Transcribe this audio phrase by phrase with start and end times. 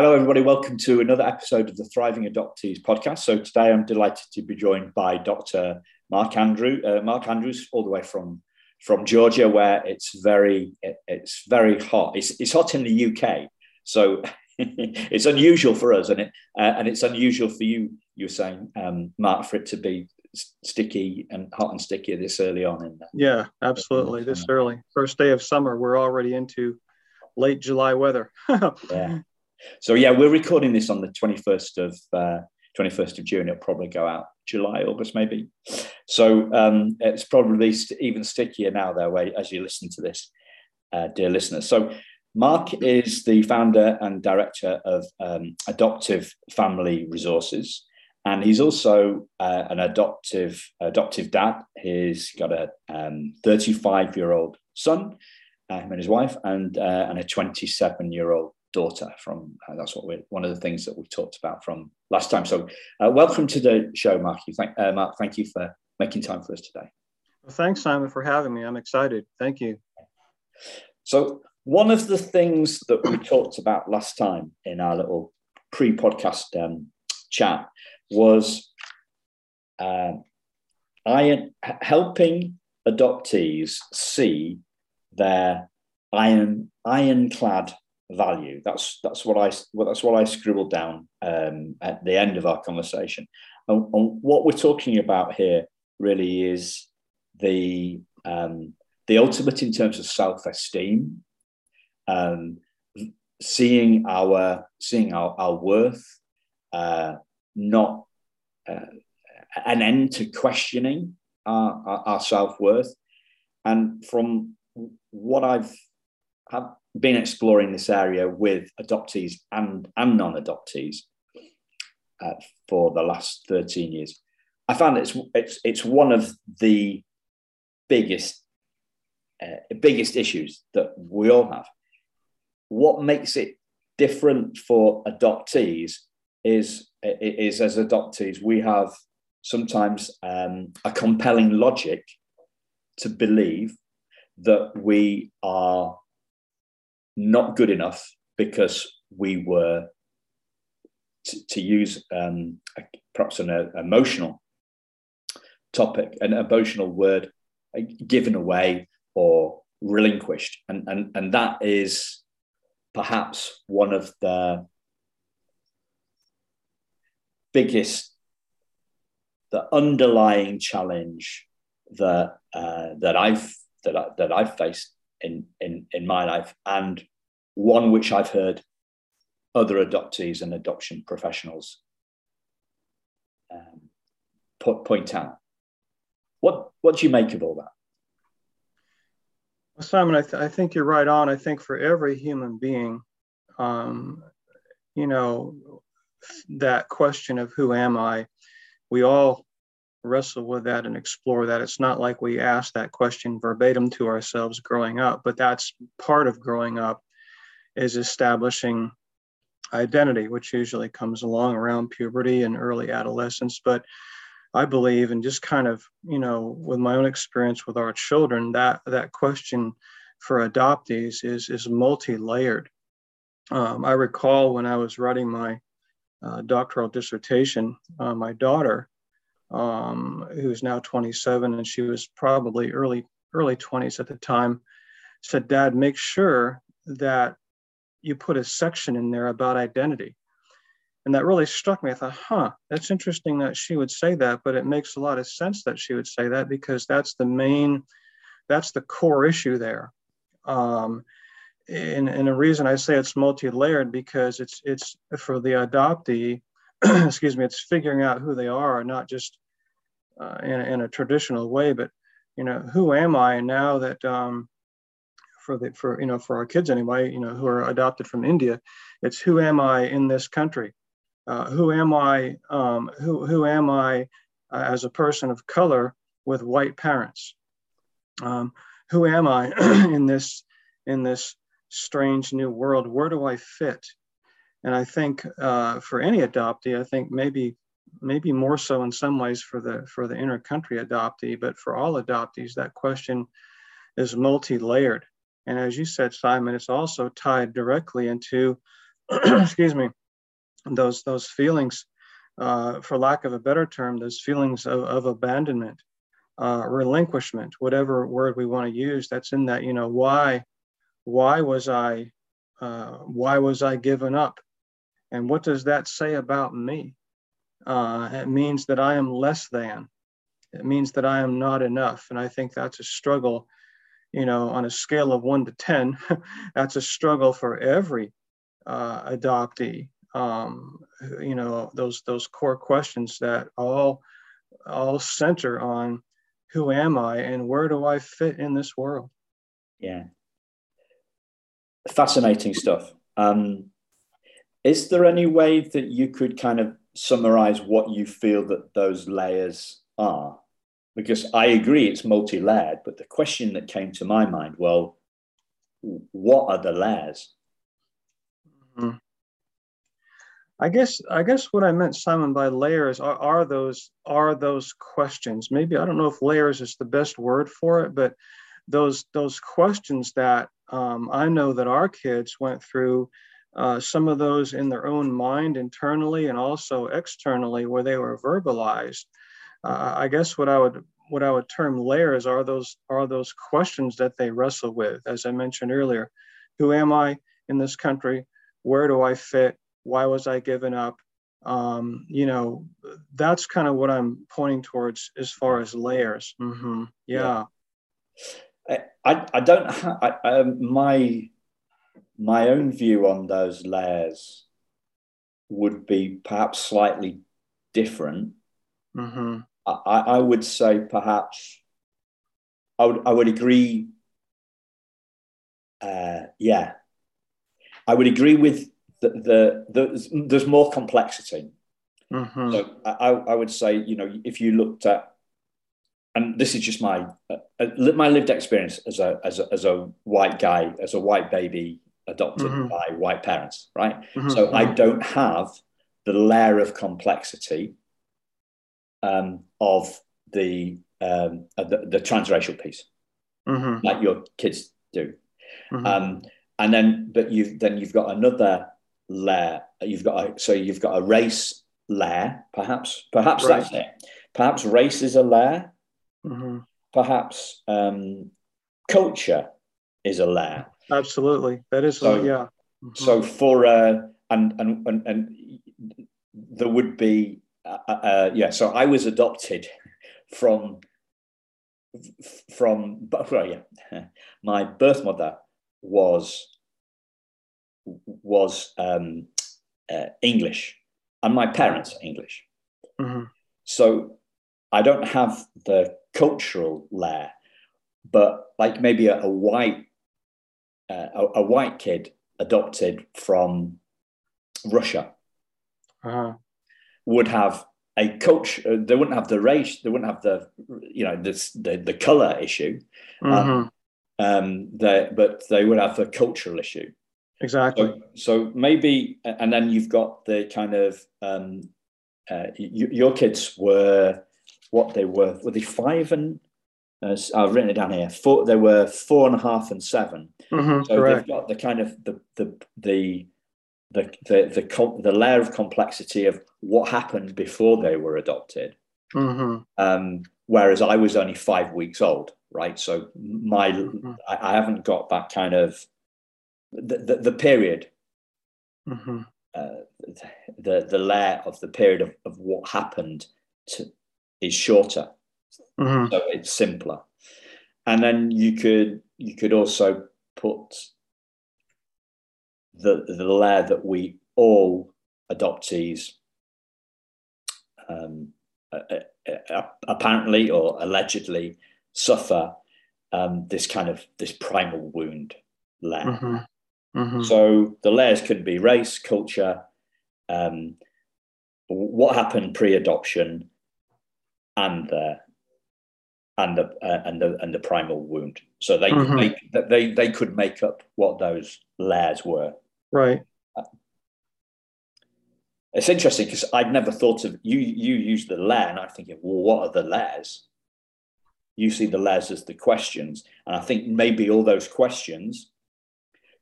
[0.00, 0.42] Hello, everybody.
[0.42, 3.18] Welcome to another episode of the Thriving Adoptees podcast.
[3.18, 5.82] So today I'm delighted to be joined by Dr.
[6.08, 8.40] Mark Andrew, uh, Mark Andrews, all the way from
[8.80, 12.16] from Georgia, where it's very it, it's very hot.
[12.16, 13.48] It's, it's hot in the UK,
[13.82, 14.22] so
[14.60, 17.90] it's unusual for us, and it uh, and it's unusual for you.
[18.14, 20.06] You were saying, um, Mark, for it to be
[20.62, 22.98] sticky and hot and sticky this early on in.
[22.98, 24.22] The, yeah, absolutely.
[24.22, 26.78] This early, first day of summer, we're already into
[27.36, 28.30] late July weather.
[28.90, 29.22] yeah.
[29.80, 32.38] So yeah, we're recording this on the 21st of uh,
[32.78, 33.48] 21st of June.
[33.48, 35.48] It'll probably go out July, August, maybe.
[36.06, 40.30] So um, it's probably even stickier now, though, as you listen to this,
[40.92, 41.68] uh, dear listeners.
[41.68, 41.92] So
[42.34, 47.84] Mark is the founder and director of um, Adoptive Family Resources,
[48.24, 51.60] and he's also uh, an adoptive adoptive dad.
[51.76, 52.70] He's got a
[53.44, 55.16] 35 um, year old son,
[55.70, 59.74] uh, him and his wife, and uh, and a 27 year old daughter from uh,
[59.76, 62.44] that's what we're one of the things that we talked about from last time.
[62.44, 62.68] So
[63.02, 64.40] uh, welcome to the show mark.
[64.46, 66.88] You thank uh, mark thank you for making time for us today.
[67.42, 68.62] Well, thanks simon for having me.
[68.62, 69.26] I'm excited.
[69.38, 69.78] Thank you.
[71.04, 75.32] So one of the things that we talked about last time in our little
[75.72, 76.86] pre-podcast um,
[77.30, 77.68] chat
[78.10, 78.70] was
[79.78, 80.12] uh,
[81.06, 84.58] iron helping adoptees see
[85.12, 85.68] their
[86.12, 87.74] iron ironclad
[88.10, 88.60] value.
[88.64, 92.46] That's that's what I well, that's what I scribbled down um, at the end of
[92.46, 93.26] our conversation.
[93.66, 95.64] And, and, what we're talking about here
[95.98, 96.86] really is
[97.38, 98.74] the um,
[99.06, 101.24] the ultimate in terms of self esteem,
[102.06, 102.58] um,
[103.42, 106.04] seeing our seeing our, our worth,
[106.72, 107.16] uh,
[107.54, 108.04] not
[108.68, 108.86] uh,
[109.66, 112.94] an end to questioning our, our, our self worth,
[113.64, 114.56] and from
[115.10, 115.72] what I've
[116.50, 120.98] have been exploring this area with adoptees and, and non adoptees
[122.20, 122.34] uh,
[122.68, 124.20] for the last 13 years.
[124.68, 127.02] I found it's, it's, it's one of the
[127.88, 128.42] biggest,
[129.42, 131.66] uh, biggest issues that we all have.
[132.68, 133.56] What makes it
[133.96, 135.94] different for adoptees
[136.44, 138.90] is, is as adoptees, we have
[139.42, 142.04] sometimes um, a compelling logic
[142.98, 143.74] to believe
[144.38, 145.96] that we are
[147.18, 148.86] not good enough because
[149.16, 149.88] we were,
[151.26, 154.40] t- to use um, a, perhaps an uh, emotional
[155.72, 157.32] topic, an emotional word
[157.76, 160.58] uh, given away or relinquished.
[160.68, 162.22] And, and, and that is
[162.94, 164.66] perhaps one of the
[167.52, 168.14] biggest,
[169.50, 171.46] the underlying challenge
[171.92, 173.54] that uh, that I've
[173.84, 177.02] that I, that I've faced in, in, in my life, and
[177.54, 178.62] one which I've heard
[179.54, 181.78] other adoptees and adoption professionals
[183.52, 183.90] um,
[184.60, 185.38] put, point out.
[186.40, 187.72] What, what do you make of all that?
[189.76, 191.28] Well, Simon, I, th- I think you're right on.
[191.28, 193.00] I think for every human being,
[193.58, 194.22] um,
[194.94, 195.82] you know,
[196.58, 198.26] that question of who am I,
[198.90, 199.46] we all
[200.08, 201.60] wrestle with that and explore that.
[201.60, 206.26] It's not like we ask that question verbatim to ourselves growing up, but that's part
[206.26, 207.02] of growing up
[207.76, 208.90] is establishing
[209.72, 213.60] identity, which usually comes along around puberty and early adolescence.
[213.64, 213.84] But
[214.54, 218.52] I believe, and just kind of, you know, with my own experience with our children,
[218.52, 219.72] that that question
[220.18, 222.68] for adoptees is is multi-layered.
[223.50, 225.60] Um, I recall when I was writing my
[226.22, 228.88] uh, doctoral dissertation, uh, my daughter
[229.50, 234.60] um, who's now 27, and she was probably early early 20s at the time,
[235.22, 237.36] said, "Dad, make sure that
[238.02, 240.16] you put a section in there about identity."
[241.04, 241.90] And that really struck me.
[241.90, 245.18] I thought, "Huh, that's interesting that she would say that, but it makes a lot
[245.18, 247.82] of sense that she would say that because that's the main,
[248.48, 249.92] that's the core issue there."
[250.44, 251.04] Um,
[251.68, 256.42] and, and the reason I say it's multi-layered because it's it's for the adoptee
[257.06, 259.36] excuse me, it's figuring out who they are, not just
[260.20, 261.90] uh, in, in, a traditional way, but
[262.36, 264.48] you know, who am I now that um,
[265.40, 268.24] for the for you know for our kids anyway, you know, who are adopted from
[268.24, 268.60] India,
[269.02, 270.74] it's who am I in this country?
[271.26, 272.36] Uh, who am I?
[272.50, 274.08] Um, who who am I
[274.52, 275.94] uh, as a person of color
[276.24, 277.34] with white parents?
[278.22, 278.52] Um,
[278.90, 279.50] who am I
[279.94, 280.44] in this
[280.86, 281.34] in this
[281.68, 282.86] strange new world?
[282.86, 283.86] Where do I fit?
[284.64, 287.56] And I think uh, for any adoptee, I think maybe
[288.00, 291.94] maybe more so in some ways for the for the inter-country adoptee, but for all
[291.94, 293.26] adoptees, that question
[293.96, 295.04] is multi-layered.
[295.46, 298.58] And as you said, Simon, it's also tied directly into
[299.10, 299.88] excuse me,
[300.66, 301.86] those those feelings,
[302.38, 305.80] uh, for lack of a better term, those feelings of, of abandonment,
[306.36, 309.08] uh, relinquishment, whatever word we want to use.
[309.08, 309.62] That's in that.
[309.62, 310.44] You know why
[311.04, 312.12] why was I
[312.60, 314.38] uh, why was I given up,
[315.10, 316.94] and what does that say about me?
[317.66, 319.88] Uh, it means that I am less than.
[320.52, 323.46] It means that I am not enough, and I think that's a struggle
[324.12, 325.98] you know, on a scale of one to 10,
[326.54, 328.12] that's a struggle for every
[328.66, 329.88] uh, adoptee.
[330.14, 330.78] Um,
[331.20, 334.02] you know, those, those core questions that all,
[334.66, 336.02] all center on
[336.52, 339.10] who am I and where do I fit in this world?
[339.78, 340.04] Yeah.
[341.90, 342.92] Fascinating stuff.
[343.16, 343.66] Um,
[344.64, 349.08] is there any way that you could kind of summarize what you feel that those
[349.08, 350.38] layers are?
[350.98, 354.98] because I agree it's multi layered, but the question that came to my mind, well,
[356.10, 357.36] what are the layers?
[358.76, 358.96] Mm-hmm.
[360.58, 364.72] I guess I guess what I meant, Simon, by layers are, are those are those
[364.72, 365.52] questions.
[365.52, 368.14] Maybe I don't know if layers is the best word for it, but
[368.66, 373.08] those those questions that um, I know that our kids went through.
[373.58, 378.16] Uh, some of those in their own mind internally and also externally, where they were
[378.16, 379.04] verbalized
[379.64, 383.32] uh, I guess what I would what I would term layers are those are those
[383.32, 385.00] questions that they wrestle with.
[385.06, 386.10] As I mentioned earlier,
[386.58, 387.18] who am I
[387.48, 388.26] in this country?
[388.62, 389.56] Where do I fit?
[389.84, 390.96] Why was I given up?
[391.44, 392.66] Um, you know,
[393.14, 396.34] that's kind of what I'm pointing towards as far as layers.
[396.40, 396.84] Mm-hmm.
[397.06, 397.44] Yeah.
[398.68, 398.82] yeah.
[399.04, 401.30] I, I don't I, um, my
[402.18, 404.44] my own view on those layers
[405.48, 407.20] would be perhaps slightly
[407.72, 408.32] different.
[408.96, 409.40] Mm-hmm.
[409.66, 411.60] I, I would say perhaps
[412.78, 413.88] I would I would agree.
[415.80, 416.72] Uh, yeah,
[417.86, 418.68] I would agree with
[419.00, 421.50] the the, the there's more complexity.
[422.12, 422.52] Mm-hmm.
[422.52, 425.12] So I, I would say you know if you looked at
[426.14, 429.64] and this is just my uh, uh my lived experience as a, as a as
[429.66, 432.68] a white guy as a white baby adopted mm-hmm.
[432.68, 434.30] by white parents right mm-hmm.
[434.30, 434.74] so i mm-hmm.
[434.74, 435.48] don't have
[436.08, 437.74] the layer of complexity
[439.02, 440.00] um, of
[440.32, 442.84] the, um, the, the transracial piece,
[443.48, 443.84] mm-hmm.
[443.84, 445.14] like your kids do.
[445.72, 445.86] Mm-hmm.
[445.86, 446.22] Um,
[446.58, 448.68] and then, but you've then you've got another
[449.08, 449.62] layer.
[449.80, 453.06] You've got a, so you've got a race layer, perhaps.
[453.12, 453.60] Perhaps right.
[453.60, 453.86] that's it.
[454.34, 455.72] Perhaps race is a layer.
[456.26, 456.58] Mm-hmm.
[456.92, 458.30] Perhaps um,
[458.88, 459.48] culture
[460.04, 460.66] is a layer.
[460.90, 462.22] Absolutely, that is so.
[462.22, 462.48] Yeah.
[462.84, 462.94] Mm-hmm.
[462.94, 465.36] So for uh, and and and and
[466.34, 469.66] there would be uh, uh, uh, yeah, so I was adopted
[470.34, 470.78] from
[472.56, 474.04] from well, yeah,
[474.42, 475.36] my birth mother
[475.82, 476.46] was
[478.06, 479.28] was um,
[479.92, 480.76] uh, English,
[481.22, 482.44] and my parents are English.
[483.00, 483.24] Mm-hmm.
[483.64, 484.18] So
[484.72, 487.30] I don't have the cultural layer,
[488.10, 489.87] but like maybe a, a white
[490.90, 493.78] uh, a, a, white kid adopted from
[494.64, 495.12] Russia.
[496.04, 496.34] Uh-huh
[497.08, 497.64] would have
[497.96, 498.64] a coach.
[498.66, 499.80] Uh, they wouldn't have the race.
[499.80, 500.48] They wouldn't have the
[500.82, 502.80] you know this the the color issue.
[503.22, 503.50] Um, mm-hmm.
[503.50, 503.70] Um,
[504.20, 506.92] um, they, but they would have the cultural issue.
[507.40, 507.86] Exactly.
[507.86, 511.70] So, so, maybe, and then you've got the kind of um,
[512.28, 514.24] uh, you, your kids were
[514.70, 515.38] what they were.
[515.42, 516.40] Were they five and?
[517.00, 518.10] Uh, I've written it down here.
[518.10, 518.44] Four.
[518.44, 521.26] They were four and a half and 7 mm-hmm, so correct.
[521.26, 523.26] they've got the kind of the the the
[523.92, 528.76] the the the, the layer of complexity of what happened before they were adopted.
[529.14, 529.58] Mm-hmm.
[529.78, 532.78] Um, whereas I was only five weeks old, right?
[532.78, 534.12] So my mm-hmm.
[534.28, 535.86] I, I, haven't got that kind of
[536.72, 537.90] the the, the period.
[538.88, 539.20] Mm-hmm.
[539.54, 539.68] Uh,
[540.58, 543.26] the the layer of the period of, of what happened
[543.68, 543.86] to,
[544.40, 545.08] is shorter,
[545.78, 546.10] mm-hmm.
[546.10, 547.00] so it's simpler,
[547.86, 550.04] and then you could you could also
[550.36, 550.74] put
[552.74, 554.92] the, the layer that we all
[555.30, 556.12] adoptees
[557.88, 558.28] um,
[559.86, 561.58] apparently or allegedly
[561.92, 562.54] suffer
[563.12, 565.34] um, this kind of this primal wound
[565.82, 566.04] layer.
[566.04, 566.36] Mm-hmm.
[566.96, 567.22] Mm-hmm.
[567.22, 569.62] So the layers could be race, culture,
[570.28, 570.76] um,
[571.68, 573.50] what happened pre-adoption,
[574.56, 575.20] and the
[576.38, 578.40] and the uh, and the and the primal wound.
[578.60, 579.14] So they mm-hmm.
[579.14, 579.34] make
[579.68, 582.54] they they could make up what those layers were.
[582.90, 583.22] Right.
[585.74, 587.58] It's interesting because I'd never thought of you.
[587.58, 590.46] You use the layer, and I'm thinking, well, what are the layers?
[591.56, 595.50] You see the layers as the questions, and I think maybe all those questions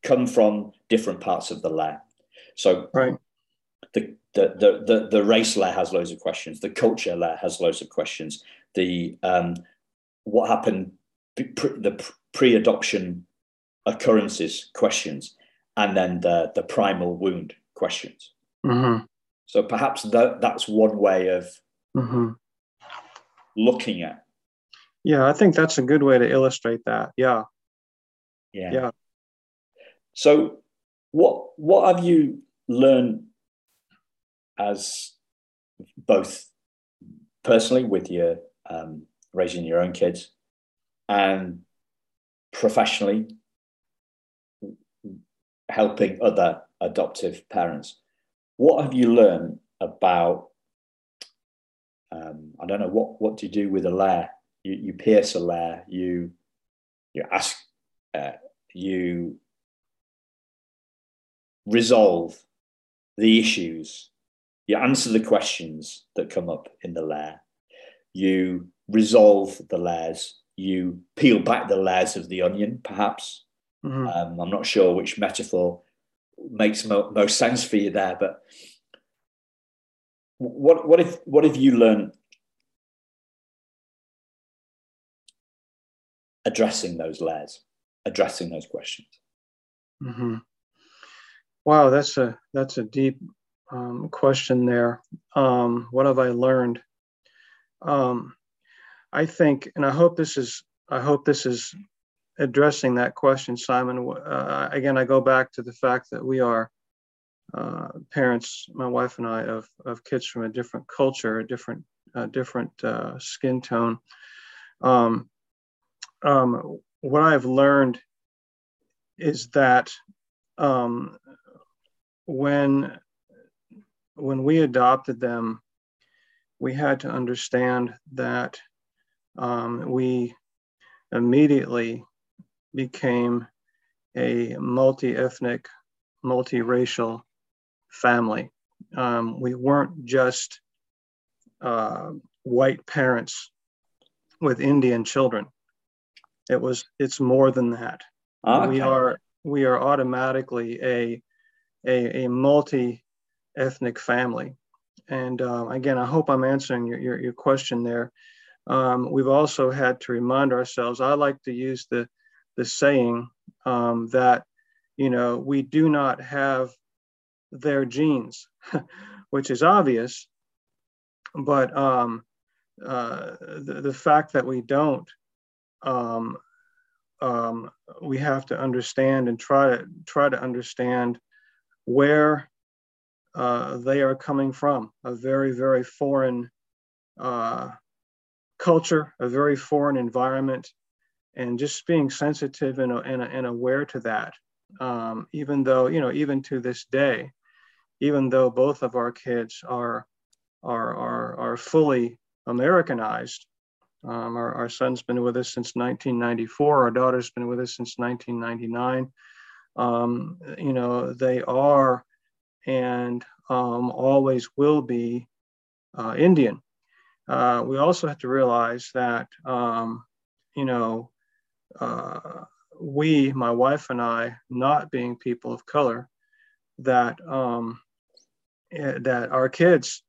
[0.02, 2.00] come from different parts of the layer.
[2.54, 3.14] So right.
[3.94, 6.60] the, the, the, the, the race layer has loads of questions.
[6.60, 8.44] The culture layer has loads of questions.
[8.74, 9.56] The um,
[10.26, 10.92] what happened,
[11.36, 13.26] the pre-adoption
[13.86, 15.36] occurrences questions,
[15.76, 18.32] and then the the primal wound questions.
[18.64, 19.04] Mm-hmm.
[19.46, 21.46] So perhaps that that's one way of
[21.96, 22.30] mm-hmm.
[23.56, 24.24] looking at.
[25.04, 27.12] Yeah, I think that's a good way to illustrate that.
[27.16, 27.44] Yeah.
[28.52, 28.72] Yeah.
[28.72, 28.90] Yeah.
[30.14, 30.58] So
[31.12, 33.26] what what have you learned
[34.58, 35.12] as
[35.96, 36.50] both
[37.44, 39.02] personally with your um,
[39.36, 40.30] raising your own kids.
[41.08, 41.60] And
[42.52, 43.28] professionally
[45.68, 48.00] helping other adoptive parents.
[48.56, 50.48] What have you learned about
[52.12, 54.28] um, i don't know what what do you do with a layer
[54.62, 56.30] you, you pierce a layer you
[57.12, 57.56] you ask
[58.14, 58.32] uh,
[58.72, 59.36] you
[61.66, 62.36] resolve
[63.18, 64.10] the issues
[64.66, 67.40] you answer the questions that come up in the layer
[68.12, 70.40] you resolve the layers.
[70.56, 73.44] You peel back the layers of the onion perhaps.
[73.84, 74.06] Mm-hmm.
[74.08, 75.82] um, i'm not sure which metaphor
[76.50, 78.40] makes mo- most sense for you there but
[80.38, 82.12] what what if what have you learned
[86.44, 87.60] addressing those layers
[88.04, 89.08] addressing those questions?
[90.02, 90.36] Mm-hmm.
[91.64, 93.18] wow that's a that's a deep
[93.72, 95.00] um, question there.
[95.34, 96.80] Um, what have i learned?
[97.82, 98.34] Um,
[99.12, 101.74] i think and i hope this is i hope this is
[102.38, 103.98] addressing that question simon.
[103.98, 106.70] Uh, again i go back to the fact that we are
[107.54, 111.82] uh, parents my wife and i of, of kids from a different culture a different
[112.14, 112.70] uh, different
[113.18, 113.98] skin tone.
[114.80, 115.28] Um,
[116.22, 117.98] um, what i've learned
[119.18, 119.92] is that
[120.58, 121.16] um,
[122.26, 122.98] when
[124.14, 125.60] when we adopted them,
[126.58, 128.58] we had to understand that
[129.38, 130.34] um, we
[131.12, 132.04] immediately
[132.74, 133.46] became
[134.16, 135.68] a multi-ethnic,
[136.24, 137.22] multiracial
[137.90, 138.50] family.
[138.96, 140.60] Um, we weren't just
[141.60, 142.10] uh,
[142.42, 143.50] white parents
[144.40, 145.46] with Indian children.
[146.48, 148.02] It was it's more than that.
[148.46, 148.68] Okay.
[148.68, 151.22] We are we are automatically a
[151.86, 153.04] a, a multi
[153.56, 154.56] ethnic family.
[155.08, 158.12] And uh, again, I hope I'm answering your, your, your question there.
[158.66, 162.08] Um, we've also had to remind ourselves, I like to use the,
[162.56, 163.28] the saying
[163.64, 164.44] um, that,
[164.96, 166.70] you know, we do not have
[167.52, 168.48] their genes,
[169.30, 170.26] which is obvious,
[171.34, 172.24] but um,
[172.84, 175.08] uh, the, the fact that we don't,
[175.82, 176.36] um,
[177.20, 177.70] um,
[178.02, 181.18] we have to understand and try to try to understand
[181.86, 182.50] where
[183.34, 186.50] uh, they are coming from a very, very foreign
[187.18, 187.70] uh,
[188.58, 190.70] culture, a very foreign environment,
[191.34, 194.34] and just being sensitive and, and, and aware to that.
[194.80, 197.30] Um, even though, you know, even to this day,
[198.00, 200.06] even though both of our kids are,
[200.62, 203.46] are, are, are fully Americanized,
[204.04, 207.98] um, our, our son's been with us since 1994, our daughter's been with us since
[207.98, 209.12] 1999.
[209.76, 212.04] Um, you know, they are
[212.66, 215.26] and um, always will be
[215.96, 216.60] uh, Indian.
[217.28, 220.04] Uh, we also have to realize that, um,
[220.54, 221.10] you know,
[221.80, 222.44] uh,
[222.80, 226.08] we, my wife and I, not being people of color,
[226.78, 227.80] that um,
[228.72, 230.02] eh, that our kids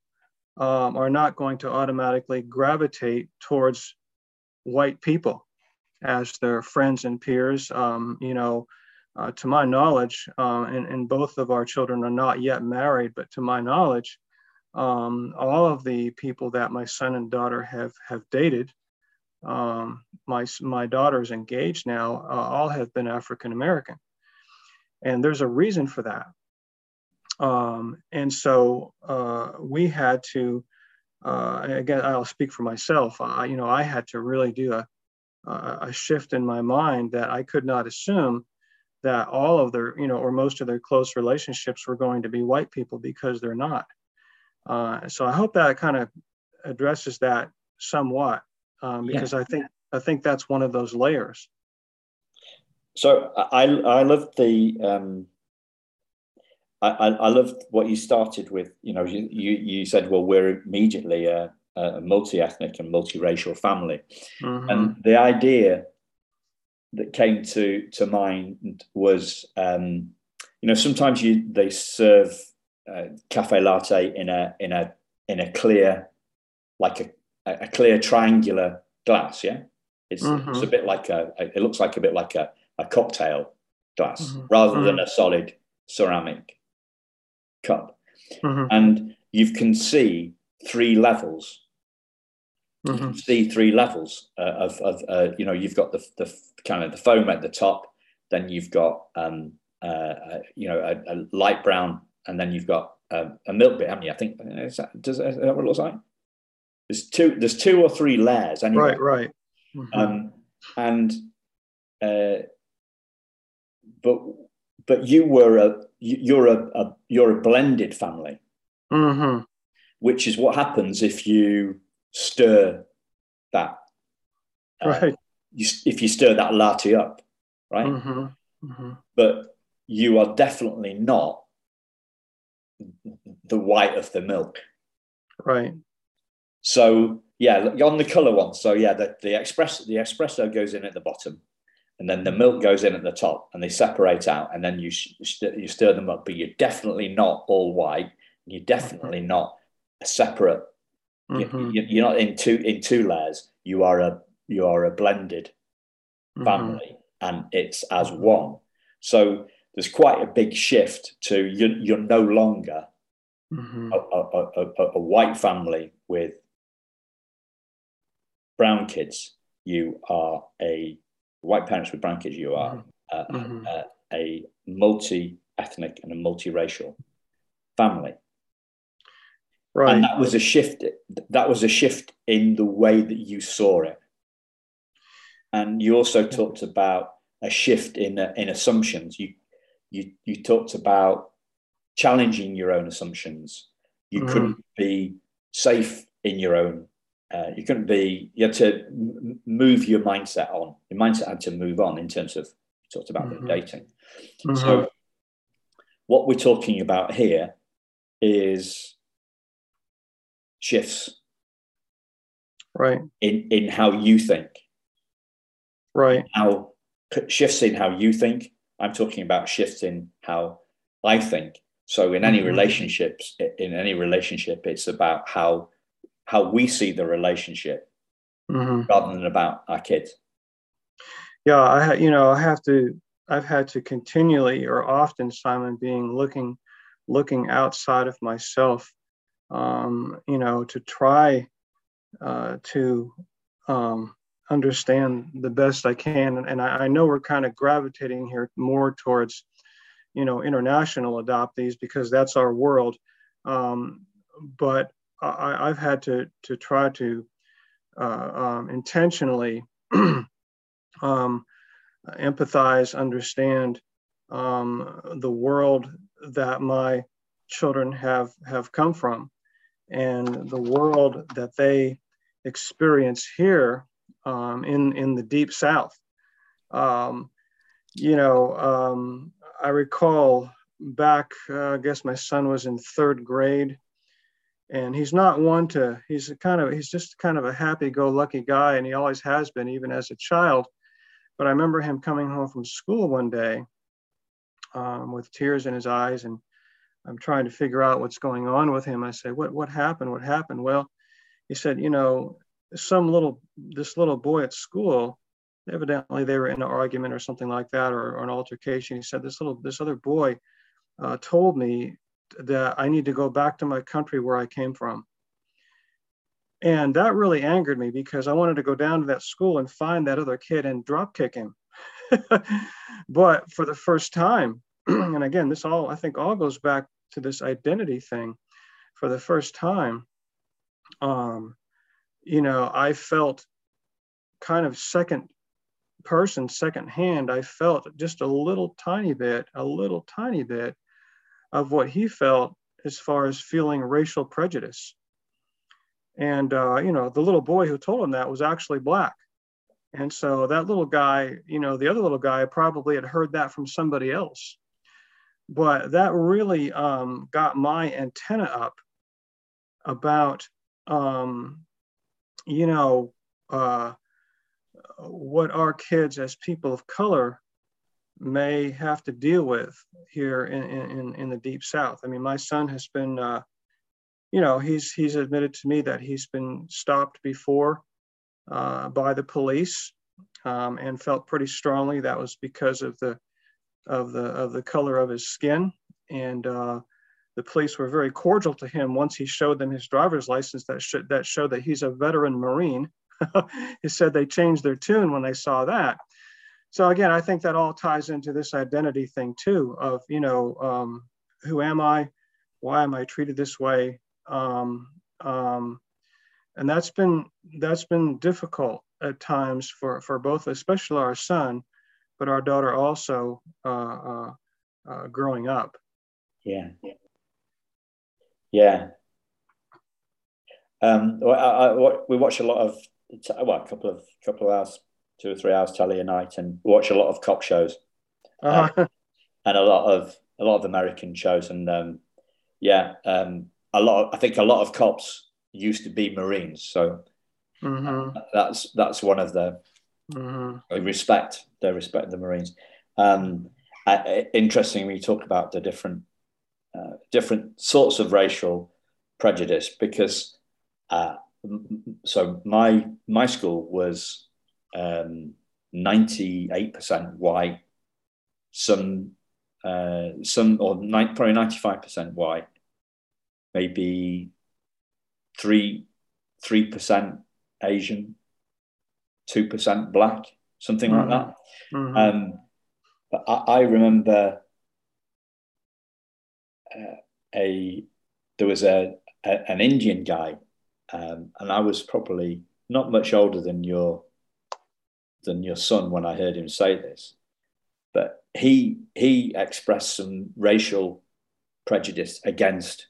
[0.57, 3.95] um, are not going to automatically gravitate towards
[4.63, 5.47] white people
[6.03, 7.71] as their friends and peers.
[7.71, 8.67] Um, you know,
[9.15, 13.13] uh, to my knowledge, uh, and, and both of our children are not yet married,
[13.15, 14.19] but to my knowledge,
[14.73, 18.71] um, all of the people that my son and daughter have have dated,
[19.45, 23.95] um, my my daughter is engaged now, uh, all have been African American,
[25.03, 26.27] and there's a reason for that.
[27.39, 30.63] Um, and so uh, we had to,
[31.23, 33.21] uh, again, I'll speak for myself.
[33.21, 34.87] I, you know, I had to really do a
[35.47, 38.45] a shift in my mind that I could not assume
[39.03, 42.29] that all of their, you know, or most of their close relationships were going to
[42.29, 43.85] be white people because they're not.
[44.67, 46.09] Uh, so I hope that kind of
[46.65, 48.43] addresses that somewhat
[48.81, 49.39] um, because yeah.
[49.39, 51.47] I think I think that's one of those layers.
[52.95, 55.27] So I I love the um,
[56.81, 58.73] I I love what you started with.
[58.81, 64.01] You know, you you, you said, well, we're immediately a, a multi-ethnic and multiracial family,
[64.41, 64.69] mm-hmm.
[64.69, 65.85] and the idea
[66.93, 70.11] that came to to mind was um,
[70.61, 72.35] you know, sometimes you they serve
[72.91, 74.93] uh, cafe latte in a in a
[75.27, 76.09] in a clear,
[76.79, 77.11] like a
[77.45, 79.43] a clear triangular glass.
[79.43, 79.61] Yeah,
[80.09, 80.49] it's, mm-hmm.
[80.49, 81.33] it's a bit like a.
[81.37, 83.53] It looks like a bit like a, a cocktail
[83.97, 84.45] glass mm-hmm.
[84.49, 84.85] rather mm-hmm.
[84.85, 85.55] than a solid
[85.87, 86.57] ceramic
[87.63, 87.97] cup.
[88.43, 88.67] Mm-hmm.
[88.71, 90.33] And you can see
[90.67, 91.63] three levels.
[92.83, 93.17] You can mm-hmm.
[93.17, 96.33] see three levels uh, of, of uh, you know, you've got the, the
[96.65, 97.83] kind of the foam at the top,
[98.31, 99.87] then you've got, um, uh,
[100.31, 103.89] uh you know, a, a, light brown, and then you've got um, a milk bit,
[103.89, 104.11] haven't you?
[104.11, 105.95] I think, is that, does, is that what it looks like?
[106.89, 108.63] There's two, there's two or three layers.
[108.63, 108.83] Anyway.
[108.83, 109.31] Right, right.
[109.75, 109.99] Mm-hmm.
[109.99, 110.33] Um,
[110.75, 111.13] and,
[112.01, 112.43] uh,
[114.03, 114.19] but,
[114.85, 118.39] but you were a, you're a, a you're a blended family,
[118.93, 119.43] mm-hmm.
[119.99, 121.81] which is what happens if you
[122.11, 122.85] stir
[123.51, 123.79] that.
[124.79, 125.15] Uh, right.
[125.53, 127.21] You, if you stir that latte up,
[127.71, 127.87] right?
[127.87, 128.25] Mm-hmm.
[128.63, 128.91] Mm-hmm.
[129.15, 129.57] But
[129.87, 131.41] you are definitely not
[133.45, 134.59] the white of the milk.
[135.43, 135.73] Right.
[136.61, 138.53] So yeah, on the color one.
[138.53, 141.41] So yeah, the, the express the espresso goes in at the bottom,
[141.99, 144.79] and then the milk goes in at the top and they separate out and then
[144.79, 148.11] you you stir them up but you're definitely not all white
[148.45, 149.27] you're definitely mm-hmm.
[149.27, 149.55] not
[150.01, 150.63] a separate
[151.31, 151.71] mm-hmm.
[151.71, 155.51] you, are not in two in two layers you are a you are a blended
[156.37, 156.45] mm-hmm.
[156.45, 157.35] family mm-hmm.
[157.35, 158.57] and it's as one
[158.99, 162.87] so there's quite a big shift to you, you're no longer
[163.53, 163.93] mm-hmm.
[163.93, 166.33] a, a, a, a white family with
[168.57, 170.97] brown kids you are a
[171.41, 173.35] white parents with brown kids, you are mm-hmm.
[173.35, 173.65] mm-hmm.
[174.13, 176.95] a multi ethnic and a multiracial
[177.75, 178.13] family.
[179.75, 179.95] Right.
[179.95, 180.85] And that was a shift.
[181.29, 183.99] That was a shift in the way that you saw it.
[185.51, 189.19] And you also talked about a shift in in assumptions.
[189.19, 189.33] You
[189.89, 191.31] you you talked about
[191.95, 193.69] challenging your own assumptions.
[194.11, 194.33] You mm-hmm.
[194.33, 195.15] couldn't be
[195.51, 196.87] safe in your own
[197.33, 201.41] uh, you couldn't be you had to m- move your mindset on your mindset had
[201.41, 203.47] to move on in terms of you talked about mm-hmm.
[203.47, 203.85] dating
[204.45, 204.55] mm-hmm.
[204.55, 204.87] so
[206.05, 207.55] what we're talking about here
[208.21, 208.95] is
[210.59, 211.19] shifts
[212.73, 214.47] right in in how you think
[215.93, 216.71] right how
[217.27, 220.59] shifts in how you think i'm talking about shifting how
[221.03, 222.47] i think so in any mm-hmm.
[222.47, 225.69] relationships in any relationship it's about how
[226.25, 227.89] how we see the relationship
[228.51, 228.81] mm-hmm.
[228.89, 230.11] rather than about our kids.
[231.45, 236.15] Yeah, I you know I have to I've had to continually or often Simon being
[236.15, 236.57] looking
[237.07, 238.91] looking outside of myself,
[239.49, 241.47] um, you know, to try
[242.19, 243.13] uh, to
[243.69, 244.13] um,
[244.49, 246.37] understand the best I can.
[246.37, 249.43] And, and I, I, know we're kind of gravitating here more towards,
[250.13, 252.97] you know, international adoptees because that's our world.
[253.45, 254.05] Um,
[254.57, 257.25] but I, have had to to try to
[257.99, 260.27] uh, um, intentionally um,
[262.05, 263.81] empathize, understand
[264.29, 265.89] um, the world
[266.31, 267.03] that my
[267.47, 269.31] children have have come from,
[269.89, 271.97] and the world that they
[272.45, 273.85] experience here
[274.27, 275.97] um, in in the deep South.
[276.71, 277.29] Um,
[277.93, 281.31] you know, um, I recall back.
[281.49, 283.77] Uh, I guess my son was in third grade
[284.69, 288.75] and he's not one to he's kind of he's just kind of a happy-go-lucky guy
[288.75, 290.67] and he always has been even as a child
[291.37, 293.63] but i remember him coming home from school one day
[294.73, 296.37] um, with tears in his eyes and
[297.05, 300.11] i'm trying to figure out what's going on with him i say, what what happened
[300.11, 300.89] what happened well
[301.47, 302.37] he said you know
[302.75, 305.17] some little this little boy at school
[305.71, 309.03] evidently they were in an argument or something like that or, or an altercation he
[309.03, 310.35] said this little this other boy
[311.01, 311.95] uh, told me
[312.39, 315.05] that I need to go back to my country where I came from.
[316.61, 319.69] And that really angered me because I wanted to go down to that school and
[319.69, 321.55] find that other kid and drop kick him.
[323.09, 327.21] but for the first time, and again, this all, I think, all goes back to
[327.21, 328.35] this identity thing.
[328.95, 330.07] For the first time,
[331.01, 331.55] um,
[332.27, 333.45] you know, I felt
[334.41, 335.29] kind of second
[336.03, 337.31] person, second hand.
[337.31, 340.75] I felt just a little tiny bit, a little tiny bit
[341.51, 344.95] of what he felt as far as feeling racial prejudice.
[346.17, 349.15] And, uh, you know, the little boy who told him that was actually black.
[349.93, 353.53] And so that little guy, you know, the other little guy probably had heard that
[353.53, 354.57] from somebody else.
[355.47, 358.73] But that really um, got my antenna up
[359.85, 360.45] about,
[360.87, 361.65] um,
[362.45, 363.13] you know,
[363.49, 363.93] uh,
[364.99, 367.41] what our kids as people of color
[368.19, 369.75] may have to deal with
[370.11, 371.99] here in, in, in the deep south.
[372.03, 373.41] I mean, my son has been, uh,
[374.31, 377.81] you know, he's he's admitted to me that he's been stopped before
[378.51, 379.93] uh, by the police
[380.45, 383.17] um, and felt pretty strongly that was because of the
[383.85, 385.71] of the of the color of his skin
[386.09, 386.79] and uh,
[387.37, 390.81] the police were very cordial to him once he showed them his driver's license that
[390.81, 392.89] should that showed that he's a veteran marine.
[393.81, 395.97] He said they changed their tune when they saw that.
[396.71, 400.55] So again i think that all ties into this identity thing too of you know
[400.55, 401.03] um,
[401.43, 402.09] who am i?
[402.59, 403.99] Why am i treated this way?
[404.27, 404.87] Um,
[405.21, 405.79] um,
[406.55, 407.25] and that's been
[407.59, 411.61] that's been difficult at times for for both especially our son
[412.17, 414.31] but our daughter also uh, uh,
[414.89, 415.77] uh, growing up.
[416.43, 416.69] Yeah
[418.57, 418.87] yeah
[420.81, 422.75] um, I, I, we watch a lot of
[423.43, 424.79] well a couple of couple of hours
[425.21, 427.77] two or three hours telly a night and watch a lot of cop shows
[428.41, 428.69] uh-huh.
[428.75, 428.87] uh,
[429.45, 431.99] and a lot of a lot of american shows and um,
[432.59, 436.63] yeah um, a lot of, i think a lot of cops used to be marines
[436.63, 437.03] so
[437.61, 438.17] mm-hmm.
[438.33, 439.59] that's that's one of the
[440.13, 440.57] mm-hmm.
[440.69, 442.55] they respect they respect the marines
[442.97, 443.49] um,
[444.33, 446.01] interesting we talk about the different
[446.77, 448.71] uh, different sorts of racial
[449.19, 450.37] prejudice because
[450.89, 451.15] uh,
[452.05, 454.27] so my my school was
[454.75, 455.33] um,
[455.73, 457.59] 98% white
[458.51, 459.11] some
[459.63, 462.47] uh, some or nine, probably 95% white
[463.53, 464.29] maybe
[465.39, 465.85] three
[466.43, 467.15] three percent
[467.63, 468.15] Asian,
[469.27, 470.25] two percent black,
[470.59, 471.09] something mm-hmm.
[471.09, 471.35] like that.
[471.73, 471.97] Mm-hmm.
[471.97, 472.33] Um,
[473.11, 474.41] but I, I remember
[477.35, 477.83] a
[478.37, 480.37] there was a, a an Indian guy,
[480.91, 484.03] um, and I was probably not much older than your
[485.23, 487.15] than your son when I heard him say this,
[487.93, 491.03] but he he expressed some racial
[491.65, 492.87] prejudice against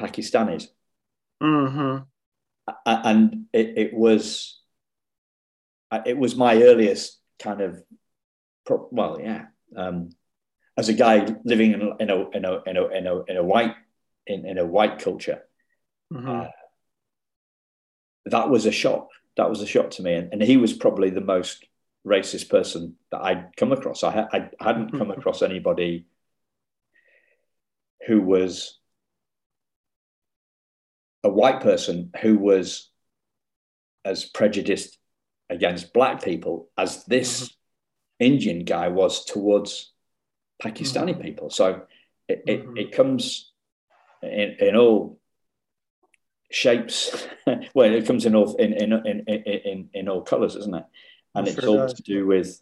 [0.00, 0.68] Pakistanis.
[1.42, 2.04] Mm-hmm.
[2.86, 4.60] And it, it, was
[6.06, 7.82] it was my earliest kind of
[8.68, 9.46] well, yeah.
[9.76, 10.10] Um,
[10.76, 13.42] as a guy living in, in, a, in, a, in, a, in, a, in a
[13.42, 13.74] white
[14.26, 15.42] in, in a white culture,
[16.12, 16.28] mm-hmm.
[16.28, 16.46] uh,
[18.26, 19.08] that was a shock.
[19.36, 21.66] That was a shock to me, and, and he was probably the most
[22.06, 24.04] racist person that I'd come across.
[24.04, 25.12] I, I hadn't come mm-hmm.
[25.12, 26.06] across anybody
[28.06, 28.78] who was
[31.22, 32.90] a white person who was
[34.04, 34.98] as prejudiced
[35.48, 38.26] against black people as this mm-hmm.
[38.26, 39.93] Indian guy was towards
[40.62, 41.20] Pakistani mm-hmm.
[41.20, 41.50] people.
[41.50, 41.82] So
[42.28, 42.76] it, it, mm-hmm.
[42.76, 43.52] it comes
[44.22, 45.18] in, in all
[46.50, 47.26] shapes.
[47.74, 50.84] well, it comes in all in in in in, in all colours, isn't it?
[51.34, 51.94] And it's all does.
[51.94, 52.60] to do with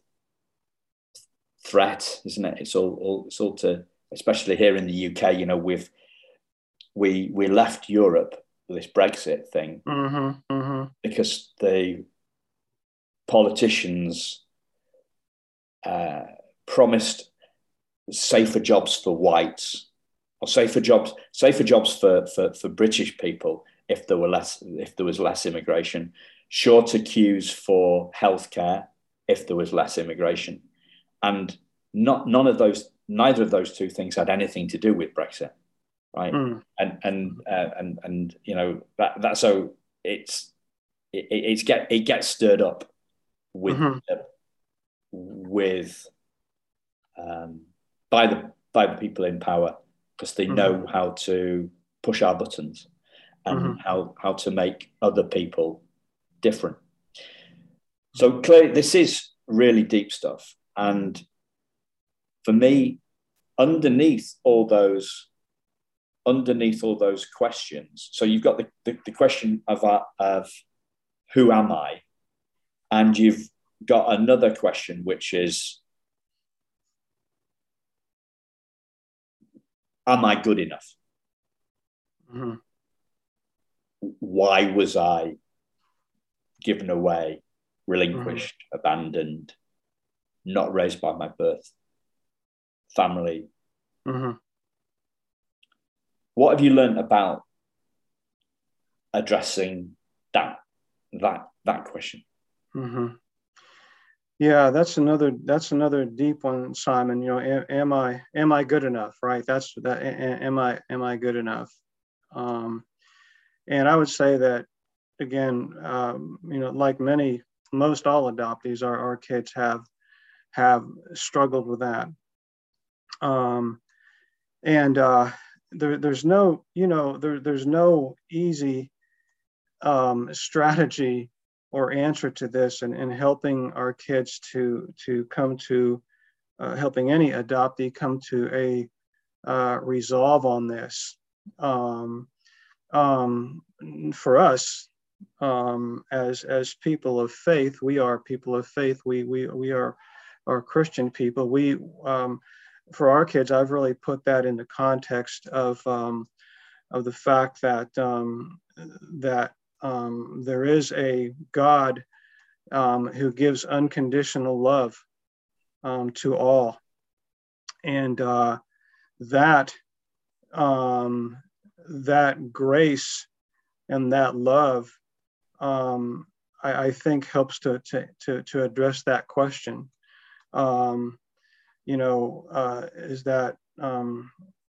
[1.64, 2.58] threat, isn't it?
[2.60, 5.38] It's all, all it's all to, especially here in the UK.
[5.38, 5.90] You know, we've
[6.94, 8.36] we we left Europe
[8.68, 10.84] this Brexit thing mm-hmm, mm-hmm.
[11.02, 12.04] because the
[13.28, 14.44] politicians
[15.84, 16.22] uh,
[16.66, 17.30] promised
[18.10, 19.88] safer jobs for whites
[20.40, 24.96] or safer jobs safer jobs for, for, for British people if there were less if
[24.96, 26.12] there was less immigration,
[26.48, 28.86] shorter queues for healthcare
[29.28, 30.62] if there was less immigration,
[31.22, 31.56] and
[31.92, 35.50] not none of those neither of those two things had anything to do with Brexit
[36.14, 36.32] right?
[36.32, 36.62] Mm.
[36.78, 40.52] And and uh, and and you know that that so it's
[41.12, 42.90] it, it's get it gets stirred up
[43.52, 43.98] with mm-hmm.
[44.10, 44.16] uh,
[45.12, 46.06] with
[47.18, 47.62] um,
[48.12, 49.76] by the by the people in power
[50.16, 50.54] because they mm-hmm.
[50.54, 51.70] know how to
[52.02, 52.86] push our buttons
[53.46, 53.78] and mm-hmm.
[53.78, 55.82] how how to make other people
[56.42, 56.76] different.
[58.14, 61.20] So clearly, this is really deep stuff, and
[62.44, 63.00] for me,
[63.58, 65.28] underneath all those
[66.26, 70.48] underneath all those questions, so you've got the, the, the question of, uh, of
[71.34, 72.02] who am I?
[72.92, 73.48] And you've
[73.84, 75.81] got another question, which is,
[80.06, 80.86] am I good enough?
[82.32, 82.54] Mm-hmm.
[84.18, 85.36] Why was I
[86.62, 87.42] given away,
[87.86, 88.78] relinquished, mm-hmm.
[88.78, 89.54] abandoned,
[90.44, 91.70] not raised by my birth
[92.94, 93.48] family?
[94.06, 94.32] Mm-hmm
[96.34, 97.42] what have you learned about
[99.12, 99.96] addressing
[100.32, 100.58] that
[101.12, 102.22] that that question?
[102.74, 103.06] Mm-hmm.
[104.42, 107.22] Yeah, that's another that's another deep one, Simon.
[107.22, 109.16] You know, am, am I am I good enough?
[109.22, 109.46] Right.
[109.46, 110.02] That's that.
[110.02, 111.72] Am I am I good enough?
[112.34, 112.82] Um,
[113.68, 114.66] and I would say that
[115.20, 119.82] again, um, you know, like many most all adoptees, our, our kids have
[120.50, 122.08] have struggled with that.
[123.20, 123.80] Um,
[124.64, 125.30] and uh,
[125.70, 128.90] there, there's no, you know, there, there's no easy
[129.82, 131.30] um, strategy
[131.72, 136.02] or answer to this and in helping our kids to to come to
[136.58, 138.88] uh, helping any adoptee come to a
[139.50, 141.16] uh, resolve on this.
[141.58, 142.28] Um,
[142.92, 143.62] um,
[144.14, 144.88] for us,
[145.40, 149.00] um, as as people of faith, we are people of faith.
[149.04, 149.96] We we we are
[150.46, 151.48] are Christian people.
[151.48, 152.38] We um,
[152.92, 156.28] for our kids, I've really put that in the context of um,
[156.90, 158.60] of the fact that um,
[159.20, 162.04] that um, there is a God
[162.70, 164.96] um, who gives unconditional love
[165.82, 166.78] um, to all,
[167.84, 168.58] and uh,
[169.20, 169.74] that
[170.52, 171.36] um,
[171.88, 173.26] that grace
[173.88, 174.90] and that love,
[175.60, 176.26] um,
[176.62, 179.90] I, I, think, helps to, to to to address that question.
[180.52, 181.18] Um,
[181.84, 183.56] you know, uh, is that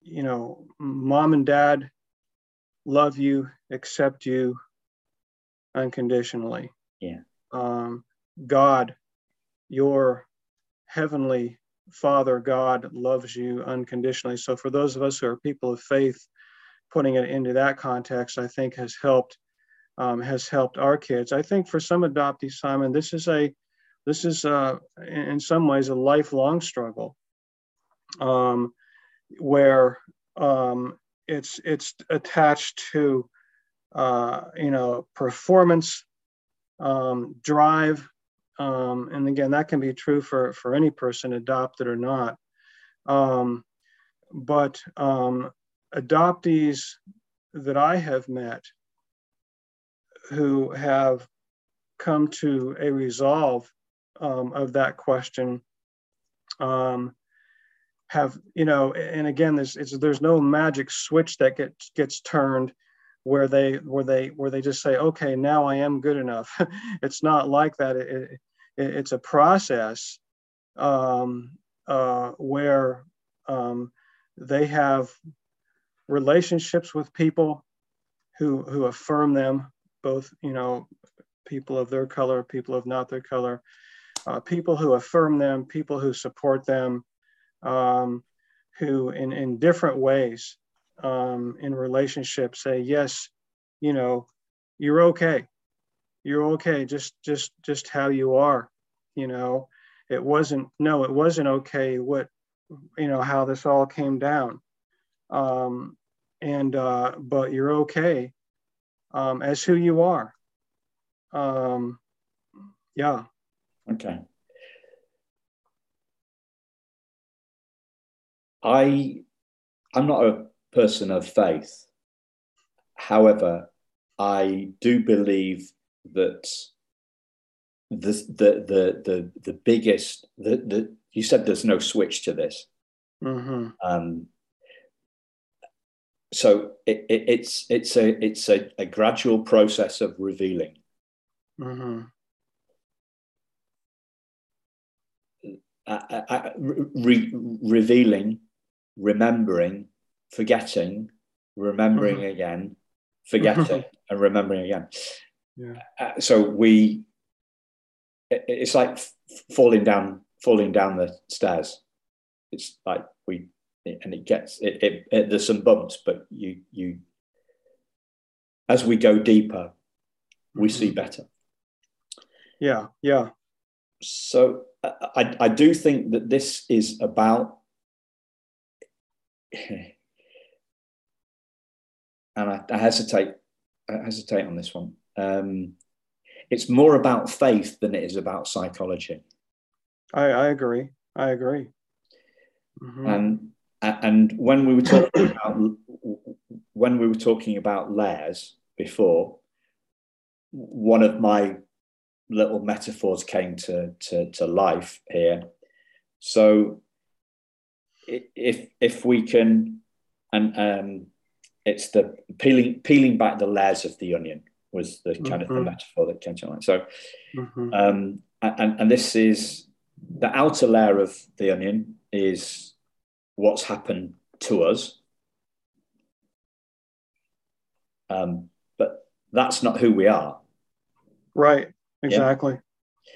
[0.02, 1.90] you know, mom and dad
[2.84, 4.58] love you, accept you,
[5.74, 6.70] unconditionally.
[7.00, 7.20] Yeah.
[7.52, 8.04] Um,
[8.46, 8.94] God,
[9.68, 10.26] your
[10.86, 11.58] heavenly
[11.90, 14.36] Father God loves you unconditionally.
[14.36, 16.18] So for those of us who are people of faith,
[16.92, 19.36] putting it into that context, I think has helped
[19.98, 21.32] um, has helped our kids.
[21.32, 23.52] I think for some adoptees, Simon, this is a
[24.06, 27.16] this is uh, in some ways a lifelong struggle,
[28.18, 28.72] um,
[29.38, 29.98] where
[30.36, 33.28] um, it's it's attached to
[33.94, 36.04] uh, you know, performance,
[36.78, 38.08] um, drive,
[38.58, 42.36] um, and again, that can be true for, for any person, adopted or not.
[43.06, 43.64] Um,
[44.32, 45.50] but um,
[45.94, 46.82] adoptees
[47.54, 48.62] that I have met
[50.28, 51.26] who have
[51.98, 53.70] come to a resolve
[54.20, 55.62] um, of that question
[56.60, 57.14] um,
[58.08, 62.72] have, you know, and again, there's, there's no magic switch that gets, gets turned
[63.24, 66.60] where they where they where they just say okay now i am good enough.
[67.02, 67.96] It's not like that.
[67.96, 68.40] It, it,
[68.76, 70.18] it's a process
[70.76, 73.04] um, uh, where
[73.46, 73.92] um,
[74.36, 75.10] they have
[76.08, 77.64] relationships with people
[78.38, 79.70] who who affirm them
[80.02, 80.88] both you know
[81.46, 83.62] people of their color people of not their color
[84.26, 87.04] uh, people who affirm them people who support them
[87.62, 88.24] um,
[88.78, 90.56] who in in different ways
[91.02, 93.28] um, in relationships say yes
[93.80, 94.26] you know
[94.80, 95.46] you're okay.
[96.24, 96.86] You're okay.
[96.86, 98.68] Just just just how you are
[99.14, 99.68] you know.
[100.08, 102.28] It wasn't no it wasn't okay what
[102.98, 104.60] you know how this all came down.
[105.28, 105.96] Um
[106.40, 108.32] and uh but you're okay
[109.12, 110.34] um as who you are.
[111.32, 111.98] Um
[112.96, 113.24] yeah.
[113.92, 114.18] Okay.
[118.62, 119.24] I
[119.94, 121.86] i'm not a person of faith.
[122.96, 123.70] However,
[124.18, 125.70] I do believe
[126.12, 126.46] that
[127.90, 132.66] the the the the, the biggest the, the you said there's no switch to this.
[133.22, 133.68] Mm-hmm.
[133.82, 134.26] Um,
[136.32, 140.76] so it, it, it's it's a it's a, a gradual process of revealing.
[141.60, 142.02] Mm-hmm.
[145.86, 148.38] I, I, re, revealing,
[148.96, 149.88] remembering,
[150.30, 151.10] forgetting,
[151.56, 152.32] remembering mm-hmm.
[152.32, 152.76] again,
[153.26, 154.88] forgetting, and remembering again.
[155.56, 155.82] Yeah.
[155.98, 157.02] Uh, so we,
[158.30, 159.12] it, it's like f-
[159.54, 161.80] falling down, falling down the stairs.
[162.52, 163.46] It's like we,
[163.84, 166.98] and it gets it, it, it, There's some bumps, but you you,
[168.68, 169.72] as we go deeper,
[170.54, 170.78] we mm-hmm.
[170.78, 171.24] see better.
[172.60, 173.30] Yeah, yeah.
[174.02, 177.58] So I, I do think that this is about
[182.36, 183.34] and I, I hesitate.
[183.88, 184.92] I hesitate on this one.
[185.16, 185.72] Um,
[186.48, 189.22] it's more about faith than it is about psychology.
[190.14, 190.90] I, I agree.
[191.16, 191.68] I agree.
[192.82, 193.06] Mm-hmm.
[193.06, 193.48] And
[193.82, 195.76] and when we were talking about
[196.72, 199.38] when we were talking about layers before,
[200.50, 201.56] one of my
[202.28, 205.42] little metaphors came to, to, to life here.
[206.20, 206.82] So
[208.06, 209.80] if if we can
[210.32, 211.06] and um,
[211.70, 215.42] it's the peeling peeling back the layers of the onion was the kind mm-hmm.
[215.42, 215.64] of the mm-hmm.
[215.64, 216.64] metaphor that came to mind.
[216.64, 216.84] So,
[217.34, 217.72] mm-hmm.
[217.72, 219.66] um, and and this is
[220.18, 222.74] the outer layer of the onion is
[223.36, 224.98] what's happened to us,
[228.08, 230.38] um, but that's not who we are.
[231.34, 231.68] Right.
[232.02, 232.58] Exactly.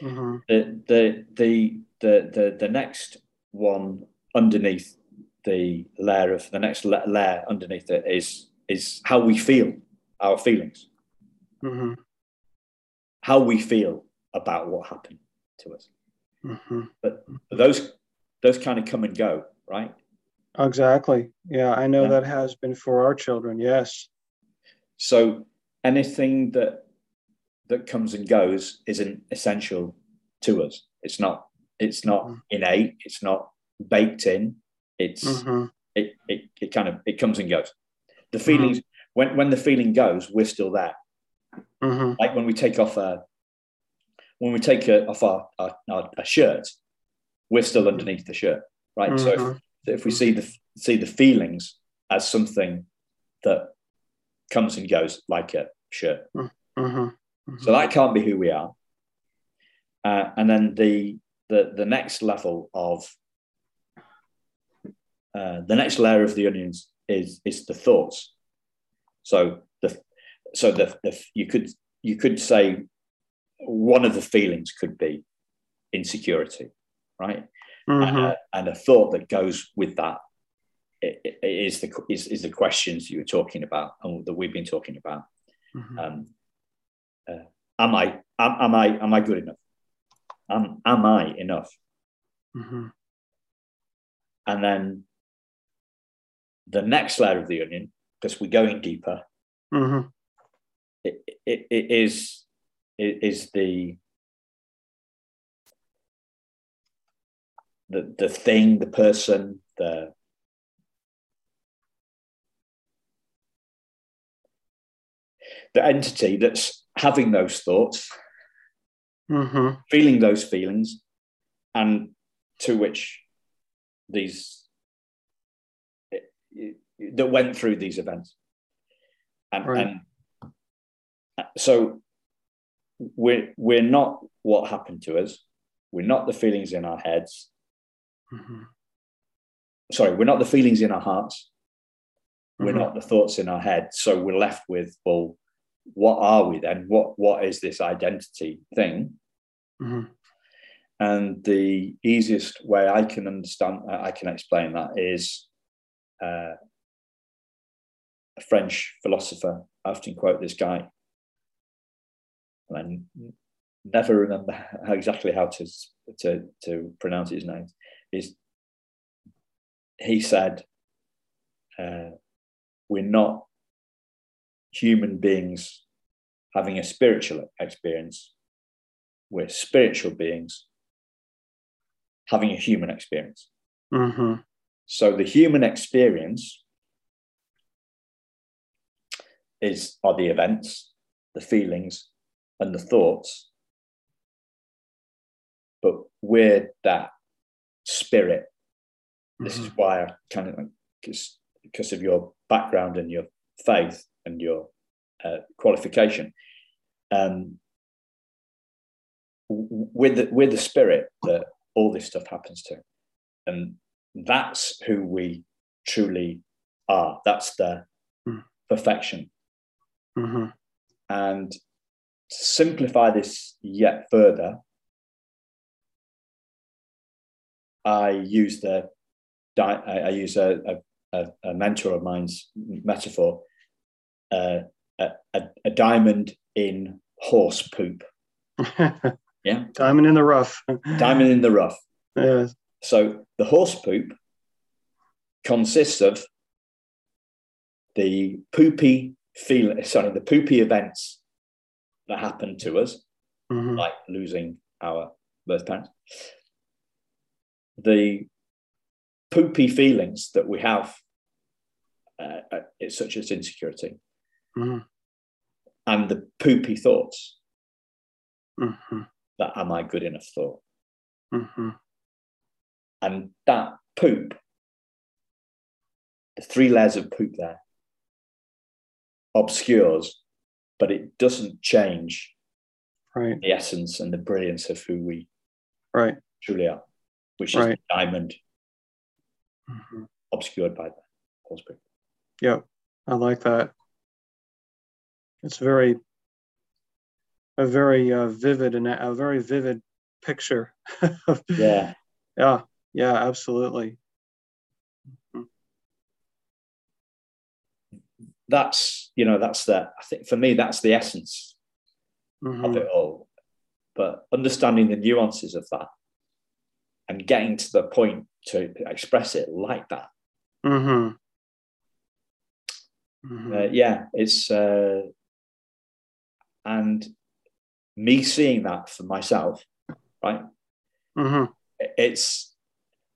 [0.02, 0.36] Mm-hmm.
[0.48, 3.18] The, the the the the the next
[3.52, 4.96] one underneath
[5.44, 9.72] the layer of the next la- layer underneath it is is how we feel,
[10.20, 10.88] our feelings,
[11.62, 11.94] Mm-hmm.
[13.22, 14.04] how we feel
[14.34, 15.18] about what happened
[15.60, 15.88] to us.
[16.44, 16.82] Mm-hmm.
[17.02, 17.92] But those
[18.42, 19.94] those kind of come and go, right?
[20.58, 21.30] Exactly.
[21.48, 22.08] Yeah, I know Yeah.
[22.20, 23.58] that has been for our children.
[23.58, 24.08] Yes.
[24.98, 25.46] So
[25.82, 26.84] anything that
[27.68, 29.96] that comes and goes isn't essential
[30.42, 30.86] to us.
[31.02, 31.46] It's not.
[31.78, 32.40] It's not Mhm.
[32.50, 32.96] innate.
[33.06, 33.50] It's not
[33.88, 34.56] baked in.
[34.98, 35.64] It's Mm-hmm.
[35.94, 37.72] it, it it kind of it comes and goes.
[38.32, 38.80] The feelings
[39.14, 40.94] when when the feeling goes, we're still there.
[41.82, 42.14] Mm-hmm.
[42.18, 43.22] Like when we take off a
[44.38, 46.66] when we take a, off our, our, our, a shirt,
[47.48, 48.62] we're still underneath the shirt,
[48.96, 49.18] right?
[49.18, 49.60] So if, Mhm.
[49.86, 50.42] if we see the
[50.76, 51.78] see the feelings
[52.10, 52.86] as something
[53.44, 53.68] that
[54.50, 56.26] comes and goes like a shirt,
[56.76, 57.08] Mm-hmm.
[57.60, 58.74] so that can't be who we are.
[60.04, 63.08] Uh, and then the the the next level of
[65.34, 68.34] uh, the next layer of the onions is is the thoughts.
[69.22, 70.00] So the
[70.54, 71.68] so the, the you could
[72.02, 72.84] you could say
[73.60, 75.24] one of the feelings could be
[75.92, 76.70] insecurity,
[77.18, 77.46] right?
[77.88, 78.16] Mm-hmm.
[78.16, 80.18] Uh, and a thought that goes with that
[81.02, 84.96] is the is, is the questions you were talking about and that we've been talking
[84.96, 85.24] about.
[85.76, 85.98] Mhm.
[85.98, 86.26] Um,
[87.28, 87.44] uh,
[87.78, 89.56] am I am, am I am I good enough?
[90.48, 91.70] Am am I enough?
[92.56, 92.92] Mhm.
[94.46, 95.04] And then
[96.66, 99.22] the next layer of the onion, because we're going deeper,
[99.72, 100.10] Mhm.
[101.04, 102.44] it, it, it is
[102.98, 103.96] it is the
[107.90, 110.14] the the thing, the person, the
[115.74, 118.10] the entity that's having those thoughts,
[119.30, 119.82] Mhm.
[119.90, 121.02] feeling those feelings,
[121.74, 122.14] and
[122.60, 123.22] to which
[124.08, 124.63] these
[126.98, 128.36] that went through these events,
[129.52, 129.86] and Right.
[129.86, 130.52] and
[131.56, 132.02] so
[132.98, 135.44] we're we're not what happened to us.
[135.92, 137.50] We're not the feelings in our heads.
[138.32, 138.66] Mhm.
[139.92, 141.50] Sorry, we're not the feelings in our hearts.
[142.58, 142.78] We're Mhm.
[142.78, 143.88] not the thoughts in our head.
[143.92, 145.36] So we're left with, well,
[145.94, 146.86] what are we then?
[146.88, 149.18] What what is this identity thing?
[149.80, 150.10] Mhm.
[151.00, 155.48] And the easiest way I can understand, I can explain that is
[156.22, 156.54] uh,
[158.36, 159.62] a French philosopher.
[159.84, 160.88] I often quote this guy,
[162.68, 163.30] and I
[163.84, 164.52] never remember
[164.86, 165.66] how exactly how to
[166.20, 167.66] to to pronounce his name.
[168.12, 168.34] Is
[169.98, 170.64] he said,
[171.78, 172.10] uh,
[172.88, 173.46] "We're not
[174.70, 175.84] human beings
[176.54, 178.34] having a spiritual experience.
[179.30, 180.66] We're spiritual beings
[182.28, 183.50] having a human experience."
[183.92, 184.44] Mhm.
[184.86, 186.63] So the human experience
[189.64, 190.92] is are the events,
[191.34, 192.08] the feelings,
[192.60, 193.50] and the thoughts.
[195.82, 197.10] But we're that
[197.84, 198.44] spirit.
[199.40, 200.54] This is why I kind of
[201.00, 203.24] because because of your background and your
[203.66, 204.68] faith and your
[205.24, 206.32] uh, qualification.
[207.10, 207.58] Um,
[209.48, 212.76] with the, with the spirit that all this stuff happens to,
[213.46, 213.74] and
[214.14, 215.44] that's who we
[215.86, 216.40] truly
[216.88, 217.20] are.
[217.24, 217.84] That's the
[218.26, 218.42] Mm.
[218.70, 219.30] perfection.
[220.18, 220.52] Mhm.
[221.08, 221.58] And to
[222.30, 224.58] simplify this yet further,
[227.84, 228.88] I use the
[229.56, 230.80] I, I use a,
[231.12, 233.42] a, a, mentor of mine's metaphor,
[234.32, 234.60] uh,
[234.98, 238.02] a, a, a diamond in horse poop.
[239.44, 240.62] Yeah, Diamond in the rough.
[240.96, 241.78] diamond in the rough.
[242.16, 242.54] Yes.
[242.82, 244.14] So the horse poop
[245.44, 246.24] consists of
[247.94, 251.20] the poopy feel sorry, the poopy events
[252.08, 253.04] that happen to us,
[253.50, 253.76] Mhm.
[253.76, 255.14] like losing our
[255.46, 255.90] birth parents,
[257.76, 258.28] the
[259.30, 260.96] poopy feelings that we have,
[262.18, 263.98] uh, uh, such as insecurity,
[264.56, 264.86] Mhm.
[265.86, 267.40] and the poopy thoughts
[268.58, 269.10] Mhm.
[269.38, 270.62] that am I good enough thought,
[271.32, 271.80] Mhm.
[273.02, 274.38] and that poop,
[276.36, 277.60] the three layers of poop there,
[279.34, 280.22] obscures,
[280.78, 282.34] but it doesn't change
[283.14, 283.40] Right.
[283.40, 285.28] the essence and the brilliance of who we
[285.92, 286.16] Right.
[286.42, 286.82] truly are,
[287.38, 287.80] which is Right.
[287.88, 288.34] diamond
[289.68, 290.08] Mhm.
[290.32, 291.04] obscured by the.
[292.40, 292.66] Yep.
[293.06, 293.74] I like that.
[295.42, 296.00] It's very
[297.56, 299.80] a very uh, vivid and a very vivid
[300.22, 300.74] picture.
[301.48, 301.94] yeah.
[302.36, 302.62] Yeah.
[302.92, 303.12] Yeah.
[303.28, 303.96] Absolutely.
[308.48, 311.56] That's you know that's the I think for me that's the essence
[312.44, 312.64] mm-hmm.
[312.64, 313.28] of it all.
[313.94, 315.86] But understanding the nuances of that
[317.08, 320.08] and getting to the point to express it like that.
[320.66, 321.14] Mm-hmm.
[323.32, 323.52] Mm-hmm.
[323.52, 325.02] Uh, yeah, it's uh,
[326.64, 327.06] and
[327.96, 329.64] me seeing that for myself,
[330.22, 330.42] right?
[331.16, 331.52] Mm-hmm.
[331.78, 332.54] It's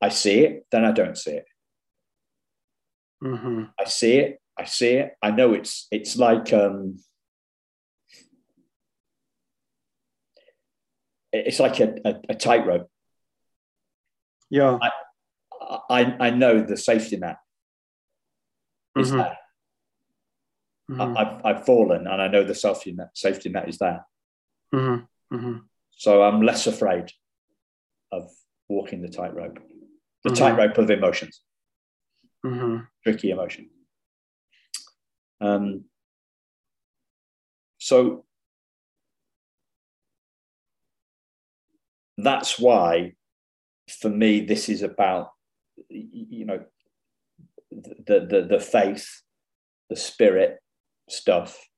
[0.00, 1.44] I see it, then I don't see it.
[3.22, 3.64] Mm-hmm.
[3.78, 5.12] I see it, I see it.
[5.22, 6.98] I know it's it's like um,
[11.32, 12.90] it's like a, a, a tightrope.
[14.50, 14.90] Yeah, I,
[15.90, 17.36] I I know the safety net
[18.96, 19.18] is mm-hmm.
[19.18, 19.38] there
[20.90, 21.16] Mm-hmm.
[21.18, 24.06] I've, I've fallen and I know the safety net, safety net is there.
[24.74, 25.36] Mm-hmm.
[25.36, 25.58] Mm-hmm.
[25.90, 27.10] So I'm less afraid
[28.10, 28.30] of
[28.68, 29.58] walking the tightrope,
[30.24, 30.36] the Mm-hmm.
[30.36, 31.42] tightrope of emotions,
[32.44, 32.84] Mm-hmm.
[33.04, 33.68] tricky emotion.
[35.40, 35.84] Um,
[37.78, 38.24] so
[42.16, 43.14] that's why,
[43.88, 45.30] for me, this is about,
[45.88, 46.64] you know,
[47.70, 49.22] the, the, the faith,
[49.88, 50.58] the spirit,
[51.08, 51.68] stuff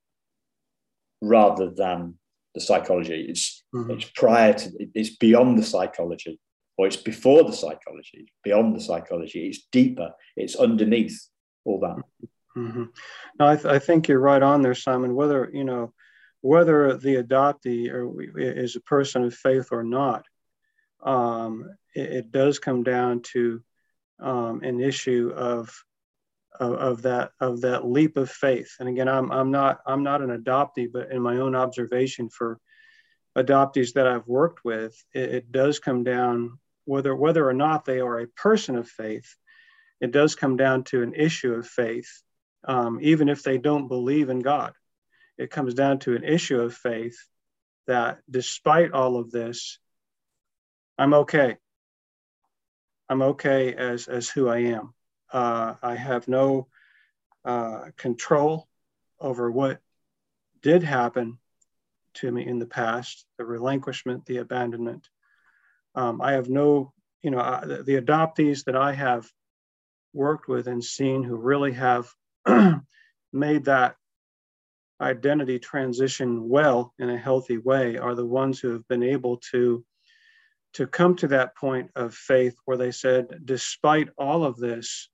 [1.20, 2.18] rather than
[2.54, 3.26] the psychology.
[3.28, 3.92] It's Mhm.
[3.94, 6.40] it's prior to it's beyond the psychology,
[6.76, 9.46] or it's before the psychology, beyond the psychology.
[9.48, 10.12] It's deeper.
[10.36, 11.28] It's underneath
[11.64, 12.02] all that.
[12.56, 12.84] Mm-hmm.
[13.38, 15.14] No, I, th- I think you're right on there, Simon.
[15.14, 15.92] Whether you know
[16.40, 20.24] whether the adoptee or is a person of faith or not,
[21.02, 23.62] um, it, it, does come down to
[24.18, 25.72] um, an issue of,
[26.58, 28.74] of of that of that leap of faith.
[28.80, 32.58] And again, I'm I'm not I'm not an adoptee, but in my own observation for
[33.36, 38.00] adoptees that I've worked with, it, it does come down whether whether or not they
[38.00, 39.36] are a person of faith.
[40.00, 42.22] It does come down to an issue of faith
[42.64, 44.72] um, even if they don't believe in God.
[45.38, 47.16] It comes down to an issue of faith
[47.86, 49.78] that despite all of this,
[50.98, 51.56] I'm okay.
[53.08, 54.94] I'm okay as, as who I am.
[55.32, 56.68] Uh, I have no
[57.44, 58.68] uh, control
[59.18, 59.80] over what
[60.62, 61.38] did happen
[62.14, 65.08] to me in the past the relinquishment, the abandonment.
[65.94, 66.92] Um, I have no,
[67.22, 69.30] you know, uh, the, the adoptees that I have
[70.12, 72.12] worked with and seen who really have
[73.32, 73.96] made that
[75.00, 79.84] identity transition well in a healthy way are the ones who have been able to
[80.72, 85.08] to come to that point of faith where they said despite all of this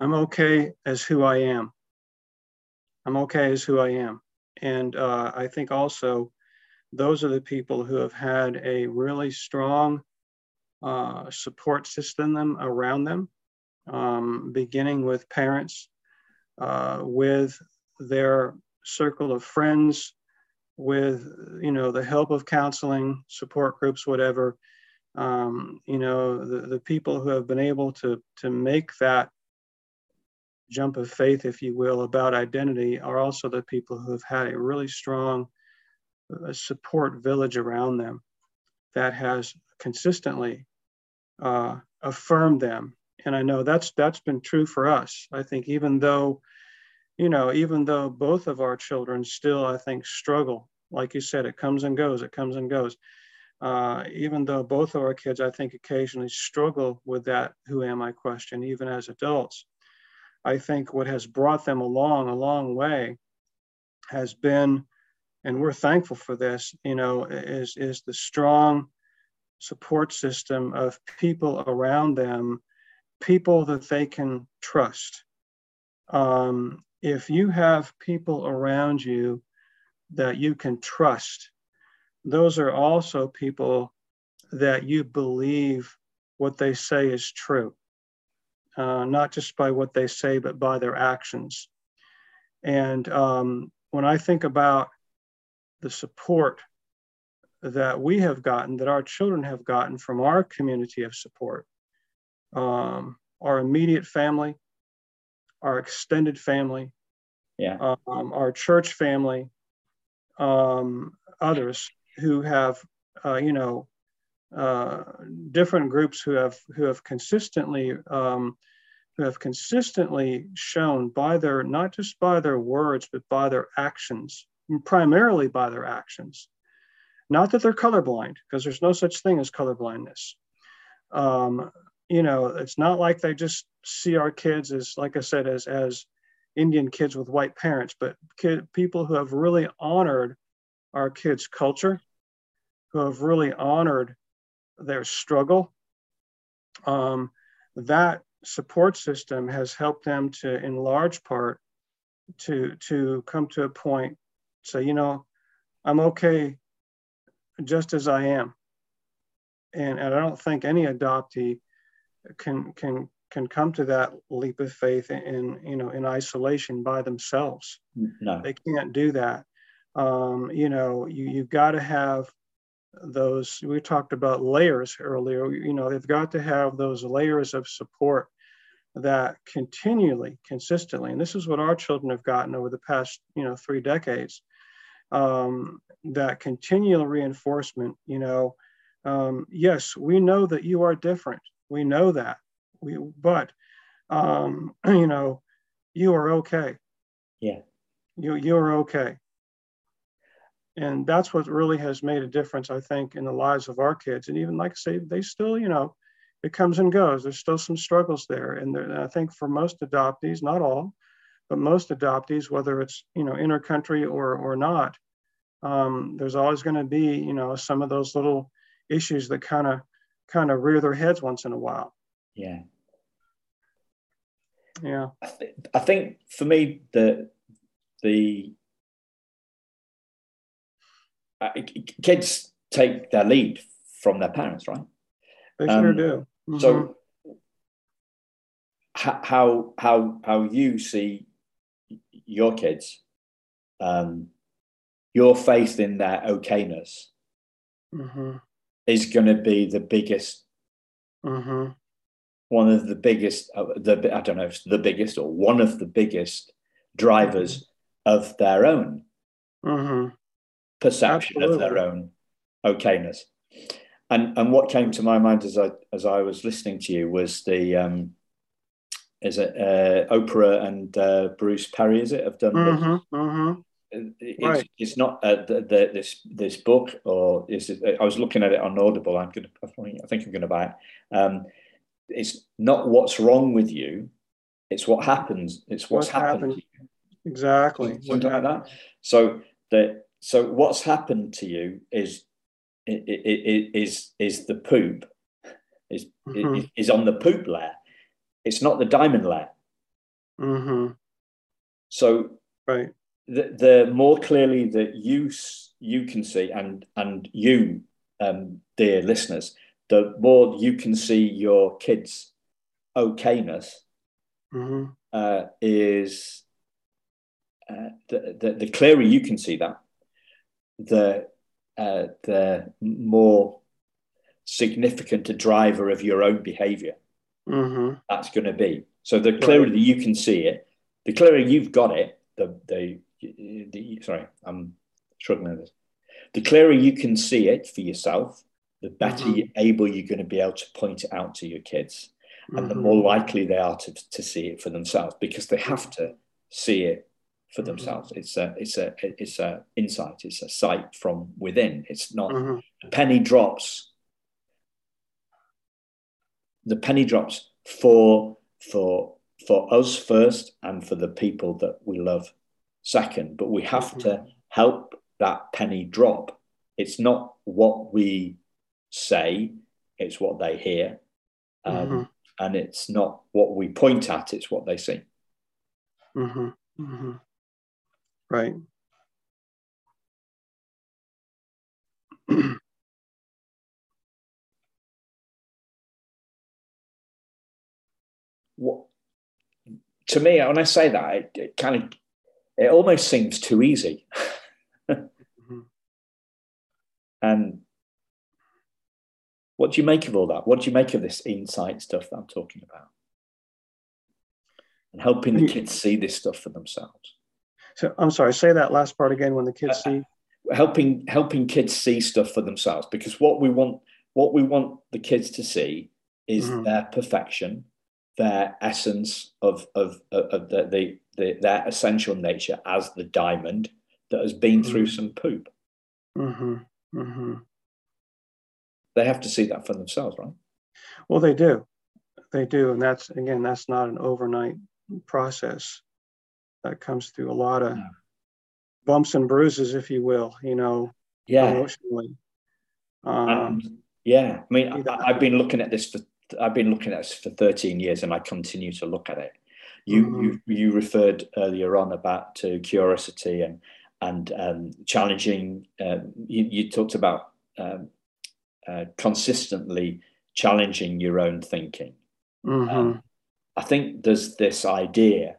[0.00, 1.70] i'm okay as who i am.
[3.04, 4.20] I'm okay as who i am.
[4.62, 6.32] And uh, i think also
[6.92, 10.00] those are the people who have had a really strong
[10.82, 13.28] uh, support system around them
[13.88, 15.88] um, beginning with parents,
[16.60, 17.58] uh, with
[17.98, 18.54] their
[18.84, 20.14] circle of friends,
[20.76, 21.26] with
[21.60, 24.56] you know the help of counseling, support groups, whatever.
[25.16, 29.30] Um, you know the, the people who have been able to to make that
[30.70, 34.46] jump of faith, if you will, about identity are also the people who have had
[34.46, 35.48] a really strong
[36.32, 38.22] uh, support village around them
[38.94, 40.64] that has consistently
[41.42, 45.26] uh, affirmed them and I know that's that's been true for us.
[45.32, 46.42] I think even though,
[47.18, 50.68] you know, even though both of our children still, I think, struggle.
[50.90, 52.22] Like you said, it comes and goes.
[52.22, 52.96] It comes and goes.
[53.60, 58.02] Uh, even though both of our kids, I think, occasionally struggle with that "Who am
[58.02, 59.66] I?" question, even as adults.
[60.44, 63.18] I think what has brought them along a long way
[64.08, 64.86] has been,
[65.44, 66.74] and we're thankful for this.
[66.84, 68.88] You know, is is the strong
[69.58, 72.62] support system of people around them
[73.20, 75.24] people that they can trust.
[76.08, 79.42] Um, if you have people around you
[80.14, 81.50] that you can trust,
[82.24, 83.92] those are also people
[84.52, 85.96] that you believe
[86.38, 87.74] what they say is true,
[88.76, 91.68] uh, not just by what they say, but by their actions.
[92.62, 94.88] And um, when I think about
[95.80, 96.60] the support
[97.62, 101.66] that we have gotten, that our children have gotten from our community of support,
[102.54, 104.56] um, our immediate family,
[105.62, 106.90] our extended family,
[107.58, 107.76] yeah,
[108.06, 109.48] um, our church family,
[110.38, 112.80] um, others who have,
[113.24, 113.86] uh, you know,
[114.56, 115.04] uh,
[115.50, 118.56] different groups who have who have consistently um,
[119.16, 124.46] who have consistently shown by their not just by their words but by their actions
[124.78, 126.48] primarily by their actions.
[127.28, 130.34] Not that they're colorblind, because there's no such thing as colorblindness.
[131.12, 131.70] Um,
[132.10, 135.68] you know, it's not like they just see our kids as, like I said, as
[135.68, 136.06] as
[136.56, 140.36] Indian kids with white parents, but kid, people who have really honored
[140.92, 142.00] our kids' culture,
[142.92, 144.16] who have really honored
[144.76, 145.72] their struggle.
[146.84, 147.30] Um,
[147.76, 151.60] that support system has helped them to, in large part,
[152.38, 154.18] to to come to a point,
[154.62, 155.26] say, you know,
[155.84, 156.56] I'm okay
[157.62, 158.52] just as I am.
[159.72, 161.60] And, and I don't think any adoptee
[162.38, 167.02] can can can come to that leap of faith in you know in isolation by
[167.02, 167.80] themselves.
[168.20, 169.44] No, they can't do that.
[169.94, 172.30] Um, you know, you you've got to have
[173.02, 173.60] those.
[173.62, 175.50] We talked about layers earlier.
[175.52, 178.28] You know, they've got to have those layers of support
[178.96, 183.44] that continually, consistently, and this is what our children have gotten over the past you
[183.44, 184.42] know three decades.
[185.12, 187.96] Um, that continual reinforcement.
[188.06, 188.54] You know,
[189.04, 191.42] um, yes, we know that you are different.
[191.70, 192.38] We know that.
[192.82, 193.52] We, but,
[194.10, 195.42] um, you know,
[195.94, 196.76] you are okay.
[197.40, 197.60] Yeah.
[198.16, 199.16] You, you're okay.
[200.76, 203.94] And that's what really has made a difference, I think, in the lives of our
[203.94, 204.28] kids.
[204.28, 205.94] And even like I say, they still, you know,
[206.42, 207.22] it comes and goes.
[207.22, 208.52] There's still some struggles there.
[208.52, 210.94] And there, I think for most adoptees, not all,
[211.48, 214.96] but most adoptees, whether it's, you know, intercountry or, or not,
[215.62, 218.50] um, there's always going to be, you know, some of those little
[218.88, 219.80] issues that kind of
[220.30, 221.94] kind of rear their heads once in a while.
[222.34, 222.60] Yeah.
[224.82, 225.08] Yeah.
[225.22, 227.30] I, th- I think for me, the,
[228.02, 228.54] the,
[231.40, 231.50] uh,
[232.02, 233.60] kids take their lead
[234.00, 234.84] from their parents, right?
[235.58, 236.26] They sure um, do.
[236.48, 236.58] Mm-hmm.
[236.58, 236.96] So,
[238.94, 241.26] how how how you see
[242.26, 243.02] your kids,
[243.80, 244.28] um,
[245.14, 247.06] your faith in their okayness,
[247.94, 248.36] mm-hmm
[248.92, 250.44] is going to be the biggest,
[251.24, 251.72] mm-hmm.
[252.48, 255.60] one of the biggest, uh, the I don't know if it's the biggest or one
[255.60, 256.52] of the biggest
[256.96, 257.58] drivers
[258.06, 258.18] mm-hmm.
[258.18, 259.02] of their own
[259.64, 260.14] mm-hmm.
[260.80, 261.54] perception Absolutely.
[261.54, 262.10] of their own
[262.64, 263.18] okayness.
[264.08, 267.08] And and what came to my mind as I as I was listening to you
[267.08, 268.12] was the um,
[269.22, 272.02] is it uh, Oprah and uh, Bruce Perry?
[272.02, 272.54] Is it have done?
[272.54, 273.60] Mm-hmm, mm-hmm
[273.92, 274.70] it's, right.
[274.78, 278.52] it's not uh, the, the, this this book or is it, I was looking at
[278.52, 279.16] it on Audible.
[279.16, 280.72] I'm gonna I think I'm gonna buy it.
[281.16, 281.46] Um,
[282.08, 284.10] it's not what's wrong with you.
[284.70, 285.62] It's what happens.
[285.68, 286.52] It's what's, happened.
[286.52, 286.62] happened.
[287.24, 287.98] Exactly.
[288.02, 288.68] Something like that.
[289.00, 292.24] So the so what's happened to you is
[292.86, 295.04] is is the poop
[295.90, 296.66] is mm-hmm.
[296.76, 297.72] is on the poop layer.
[298.44, 299.50] It's not the diamond layer.
[300.40, 300.92] Mm-hmm.
[301.88, 302.30] So
[302.66, 302.90] right
[303.30, 305.30] the, the more clearly that you
[305.78, 307.82] you can see and and you
[308.20, 309.54] um, dear listeners
[309.88, 312.32] the more you can see your kids
[312.98, 313.70] okayness
[314.52, 314.86] mm-hmm.
[315.12, 316.42] uh, is
[317.68, 319.80] uh, the, the, the clearer you can see that
[320.78, 321.28] the
[321.78, 323.60] uh, the more
[324.44, 326.96] significant a driver of your own behavior
[327.48, 327.94] mm-hmm.
[328.08, 330.66] that's going to be so the clearer that you can see it
[331.06, 334.74] the clearer you've got it the the the, sorry, I'm
[335.20, 335.70] struggling with this.
[336.34, 338.42] The clearer you can see it for yourself,
[338.82, 339.50] the better mm-hmm.
[339.56, 342.10] able you're going to be able to point it out to your kids.
[342.48, 342.68] And mm-hmm.
[342.68, 346.14] the more likely they are to, to see it for themselves because they have to
[346.50, 347.08] see it
[347.52, 347.70] for mm-hmm.
[347.70, 348.12] themselves.
[348.14, 350.22] It's a it's a it's a insight.
[350.24, 351.84] It's a sight from within.
[351.88, 352.58] It's not mm-hmm.
[352.82, 353.90] the penny drops.
[356.64, 357.48] The penny drops
[357.80, 358.36] for
[358.70, 359.16] for
[359.46, 362.32] for us first and for the people that we love
[362.82, 366.40] second, but we have to help that penny drop.
[366.76, 368.36] It's not what we
[368.90, 369.52] say,
[369.98, 371.00] it's what they hear.
[371.64, 372.02] Um, mm-hmm.
[372.38, 375.02] And it's not what we point at, it's what they see.
[376.16, 376.48] Mm-hmm.
[376.80, 377.12] Mm-hmm.
[378.30, 378.54] Right.
[388.56, 388.84] what
[390.06, 391.90] to me when i say that it, it kind of
[392.60, 394.06] it almost seems too easy.
[394.88, 395.60] mm-hmm.
[397.22, 397.60] And
[399.56, 400.46] what do you make of all that?
[400.46, 402.88] What do you make of this insight stuff that I'm talking about?
[404.92, 407.16] And helping the kids see this stuff for themselves.
[407.76, 410.02] So I'm sorry, say that last part again when the kids uh, see
[410.52, 413.80] helping helping kids see stuff for themselves because what we want
[414.14, 415.90] what we want the kids to see
[416.26, 416.64] is mm-hmm.
[416.64, 417.64] their perfection,
[418.18, 423.70] their essence of of, of, of the, the the, their essential nature as the diamond,
[424.10, 424.94] that has been through mm-hmm.
[424.94, 425.48] some poop.
[426.18, 426.56] Mm-hmm.
[426.94, 427.34] Mm-hmm.
[428.96, 430.32] They have to see that for themselves, right?
[431.08, 431.66] Well, they do.
[432.32, 432.72] They do.
[432.72, 434.56] And that's, again, that's not an overnight
[435.06, 435.80] process.
[436.64, 437.78] That comes through a lot of
[438.84, 440.92] bumps and bruises, if you will, you know,
[441.26, 441.50] yeah.
[441.50, 442.16] emotionally.
[443.04, 444.40] Um, yeah.
[444.42, 446.00] I mean, I, I've been looking at this for
[446.40, 449.32] I've been looking at this for 13 years and I continue to look at it.
[449.86, 450.24] You mm-hmm.
[450.24, 453.60] you, you referred earlier on about to curiosity and
[454.00, 455.66] and um, challenging.
[455.78, 457.88] Uh, you, you, talked about um,
[458.66, 460.00] uh, consistently
[460.34, 461.94] challenging your own thinking.
[462.46, 462.70] Mm-hmm.
[462.70, 463.02] Um,
[463.56, 465.36] I think there's this idea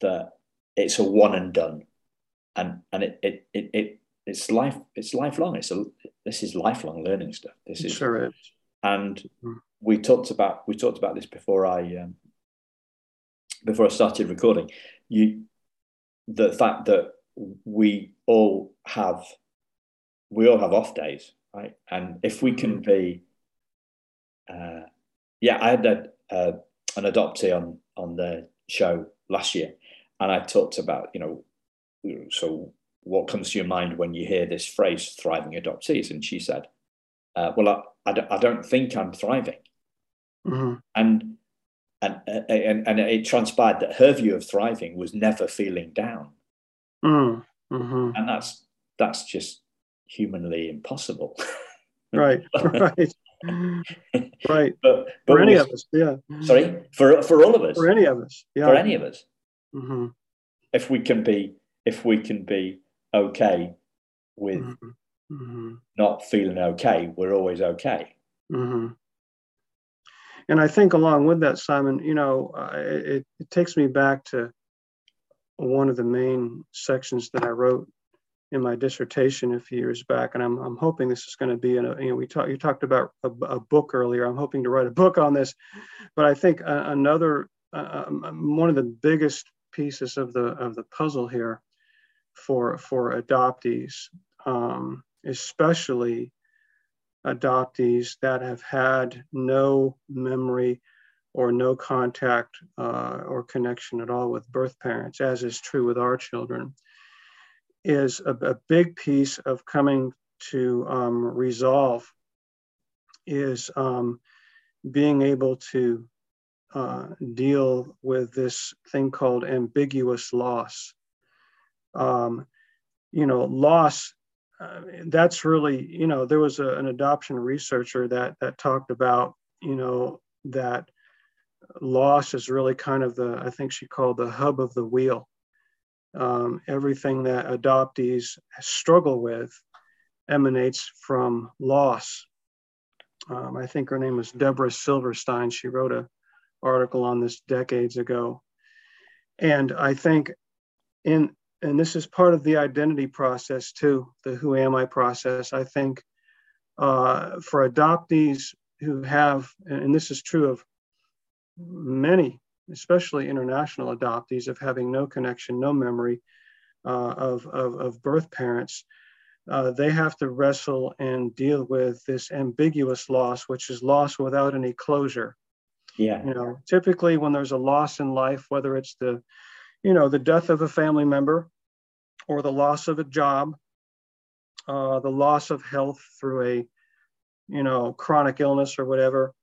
[0.00, 0.32] that
[0.76, 1.86] it's a one and done,
[2.56, 5.56] and and it it it, it it's life it's lifelong.
[5.56, 5.84] It's a
[6.24, 7.54] this is lifelong learning stuff.
[7.66, 8.34] This is sure is.
[8.82, 9.54] And mm-hmm.
[9.80, 12.16] we talked about we talked about this before I um,
[13.64, 14.70] before I started recording.
[15.08, 15.44] You
[16.28, 17.12] the fact that
[17.64, 19.24] we all have
[20.30, 21.74] we all have off days, right?
[21.90, 23.22] And if we can be,
[24.48, 24.82] uh,
[25.40, 26.52] yeah, I had a, uh,
[26.96, 29.74] an adoptee on on the show last year,
[30.20, 31.44] and I talked about you know,
[32.30, 36.38] so what comes to your mind when you hear this phrase "thriving adoptees?" And she
[36.38, 36.68] said,
[37.36, 37.68] uh, "Well,
[38.06, 39.58] I, I, I, don't think I'm thriving,"
[40.46, 40.74] mm-hmm.
[40.94, 41.36] and
[42.02, 46.32] and, and and it transpired that her view of thriving was never feeling down
[47.04, 48.10] Mm, mm-hmm.
[48.14, 48.64] And that's
[48.98, 49.62] that's just
[50.06, 51.36] humanly impossible.
[52.12, 53.14] right, right.
[54.48, 54.74] right.
[54.82, 56.16] But, but for any of us, yeah.
[56.42, 57.76] Sorry, for for all of us.
[57.76, 58.66] For any of us, yeah.
[58.66, 59.24] For any of us.
[59.74, 60.06] Mm-hmm.
[60.72, 62.80] If we can be, if we can be
[63.12, 63.74] okay
[64.36, 65.34] with mm-hmm.
[65.34, 65.74] mm-hmm.
[65.98, 68.14] not feeling okay, we're always okay.
[68.52, 68.92] Mm-hmm.
[70.48, 74.24] And I think along with that, Simon, you know, uh, it, it takes me back
[74.26, 74.50] to
[75.56, 77.88] one of the main sections that I wrote
[78.50, 81.56] in my dissertation a few years back, and I'm, I'm hoping this is going to
[81.56, 84.24] be in a, you know, we talked, you talked about a, a, book earlier.
[84.24, 85.54] I'm hoping to write a book on this,
[86.14, 90.74] but I think uh, another, uh, um, one of the biggest pieces of the, of
[90.74, 91.62] the puzzle here
[92.34, 94.08] for, for adoptees,
[94.44, 96.30] um, especially
[97.26, 100.80] adoptees that have had no memory
[101.34, 105.98] or no contact uh, or connection at all with birth parents, as is true with
[105.98, 106.74] our children,
[107.84, 110.12] is a, a big piece of coming
[110.50, 112.12] to um, resolve
[113.26, 114.20] is um,
[114.88, 116.04] being able to
[116.74, 120.94] uh, deal with this thing called ambiguous loss.
[121.94, 122.46] Um,
[123.12, 124.14] you know, loss.
[124.62, 129.34] Uh, that's really, you know, there was a, an adoption researcher that that talked about,
[129.60, 130.88] you know, that
[131.80, 135.28] loss is really kind of the, I think she called the hub of the wheel.
[136.14, 139.50] Um, everything that adoptees struggle with
[140.28, 142.26] emanates from loss.
[143.30, 145.50] Um, I think her name was Deborah Silverstein.
[145.50, 146.06] She wrote an
[146.62, 148.42] article on this decades ago.
[149.38, 150.30] And I think
[151.04, 155.52] in, and this is part of the identity process too, the who am I process.
[155.52, 156.02] I think
[156.76, 160.64] uh, for adoptees who have, and this is true of
[161.56, 162.40] many,
[162.70, 166.20] especially international adoptees, of having no connection, no memory
[166.84, 168.84] uh, of, of, of, birth parents,
[169.48, 174.54] uh, they have to wrestle and deal with this ambiguous loss, which is loss without
[174.54, 175.36] any closure.
[175.96, 176.24] Yeah.
[176.24, 179.22] You know, typically when there's a loss in life, whether it's the,
[179.82, 181.50] you know, the death of a family member
[182.28, 183.56] or the loss of a job,
[184.68, 186.66] uh, the loss of health through a,
[187.48, 189.34] you know, chronic illness or whatever,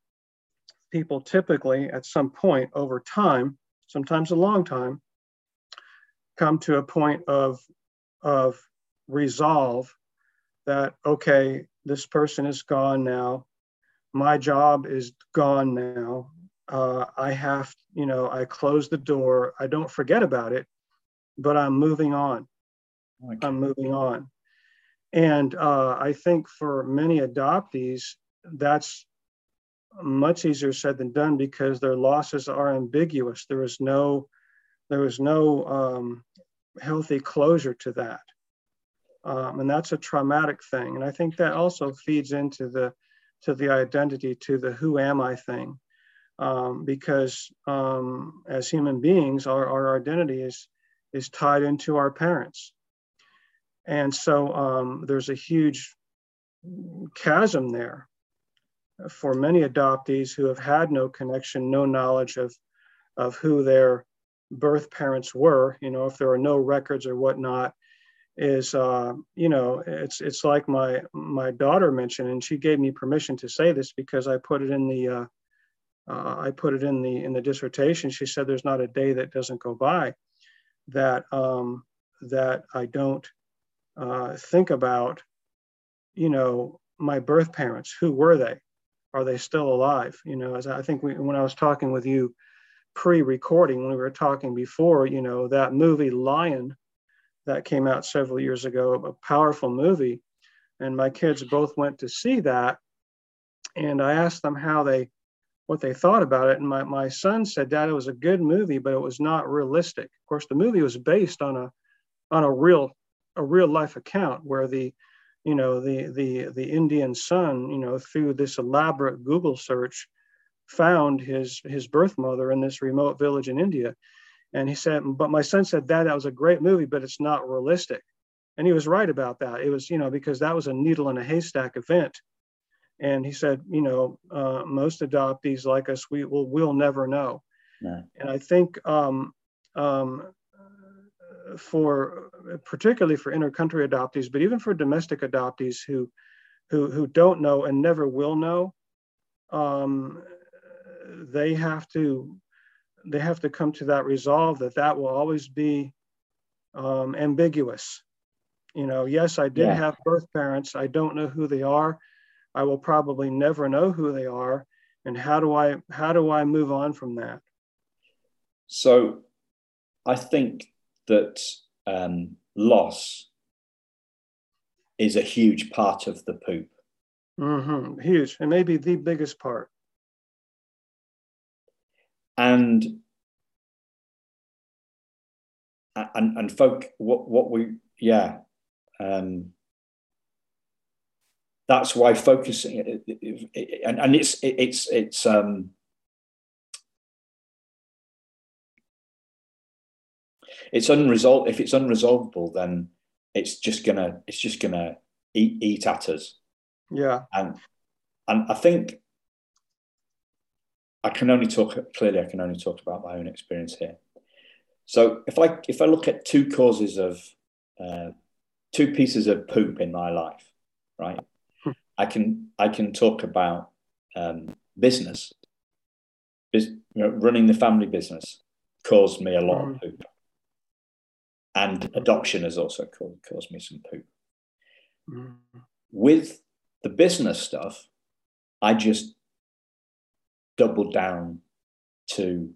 [0.92, 5.02] people typically at some point over time, sometimes a long time,
[6.38, 7.60] come to a point of,
[8.22, 8.60] of
[9.08, 9.94] resolve
[10.66, 13.46] that, okay, this person is gone now.
[14.14, 16.32] My job is gone now.
[16.70, 19.54] Uh, I have, you know, I close the door.
[19.60, 20.68] I don't forget about it,
[21.38, 22.48] but I'm moving on.
[23.26, 23.48] Okay.
[23.48, 24.30] I'm moving on.
[25.12, 28.04] And uh, I think for many adoptees,
[28.44, 29.08] that's
[30.02, 33.46] much easier said than done because their losses are ambiguous.
[33.46, 34.28] There is no,
[34.90, 36.24] there is no um,
[36.80, 38.22] healthy closure to that,
[39.24, 40.96] um, and that's a traumatic thing.
[40.96, 42.94] And I think that also feeds into the,
[43.42, 45.80] to the identity, to the who am I thing,
[46.40, 50.68] um, because um, as human beings, our, our identity is
[51.14, 52.74] is tied into our parents,
[53.86, 55.96] and so um, there's a huge
[57.16, 58.08] chasm there
[59.10, 62.54] for many adoptees who have had no connection, no knowledge of,
[63.18, 64.06] of who their
[64.52, 67.74] birth parents were, you know, if there are no records or whatnot,
[68.38, 72.90] is uh, you know it's it's like my my daughter mentioned and she gave me
[72.90, 75.26] permission to say this because i put it in the uh,
[76.10, 79.14] uh, i put it in the in the dissertation she said there's not a day
[79.14, 80.14] that doesn't go by
[80.88, 81.84] that um,
[82.22, 83.30] that i don't
[83.98, 85.24] uh, think about
[86.14, 88.58] you know my birth parents who were they
[89.14, 92.06] are they still alive you know as i think we, when i was talking with
[92.06, 92.34] you
[92.96, 96.76] pre-recording when we were talking before you know that movie lion
[97.50, 100.22] that came out several years ago, a powerful movie.
[100.80, 102.78] And my kids both went to see that.
[103.76, 105.10] And I asked them how they,
[105.70, 106.58] what they thought about it.
[106.58, 109.48] And my, my son said, Dad, it was a good movie, but it was not
[109.48, 110.06] realistic.
[110.06, 111.72] Of course, the movie was based on a,
[112.32, 112.90] on a real,
[113.36, 114.94] a real life account where the,
[115.44, 120.08] you know, the, the, the Indian son, you know, through this elaborate Google search,
[120.66, 123.94] found his, his birth mother in this remote village in India
[124.54, 127.20] and he said, but my son said, Dad, that was a great movie, but it's
[127.20, 128.02] not realistic.
[128.58, 129.62] And he was right about that.
[129.62, 132.20] It was, you know, because that was a needle in a haystack event.
[133.02, 137.44] And he said, you know, uh, most adoptees like us, we will we'll never know.
[137.82, 138.04] No.
[138.18, 139.34] And I think um,
[139.76, 140.34] um,
[141.58, 142.30] for
[142.66, 146.10] particularly for intercountry adoptees, but even for domestic adoptees who
[146.70, 148.74] who who don't know and never will know,
[149.52, 150.22] um,
[151.32, 152.36] they have to
[153.06, 155.94] they have to come to that resolve that that will always be
[156.74, 158.04] um, ambiguous.
[158.76, 159.74] You know, yes, I did yeah.
[159.74, 160.76] have birth parents.
[160.76, 161.98] I don't know who they are.
[162.56, 164.66] I will probably never know who they are.
[165.06, 167.42] And how do I how do I move on from that?
[168.68, 169.22] So,
[170.06, 170.66] I think
[171.08, 171.40] that
[171.88, 173.30] um, loss
[174.98, 176.68] is a huge part of the poop.
[177.40, 178.02] Mm-hmm.
[178.02, 179.70] Huge, and maybe the biggest part
[182.40, 182.86] and
[185.96, 188.38] and and folk what what we yeah
[189.02, 189.52] um
[191.70, 193.02] that's why focusing
[193.86, 195.70] and and it's it's it's um
[200.74, 202.90] it's unresolved if it's unresolvable then
[203.34, 204.98] it's just gonna it's just gonna
[205.34, 206.40] eat eat at us
[206.92, 207.56] yeah and
[208.28, 208.96] and i think
[211.04, 212.20] I can only talk clearly.
[212.20, 213.96] I can only talk about my own experience here.
[214.86, 217.24] So if I if I look at two causes of
[217.80, 218.10] uh,
[218.74, 220.52] two pieces of poop in my life,
[220.98, 221.20] right?
[222.00, 223.72] I can I can talk about
[224.16, 225.34] um, business,
[226.54, 228.42] Bus- you know, running the family business
[228.88, 229.76] caused me a lot mm.
[229.76, 230.04] of poop,
[231.54, 234.06] and adoption has also caused, caused me some poop.
[235.10, 235.36] Mm.
[235.92, 236.42] With
[236.84, 237.86] the business stuff,
[238.62, 239.16] I just
[240.58, 241.40] doubled down
[242.12, 242.54] to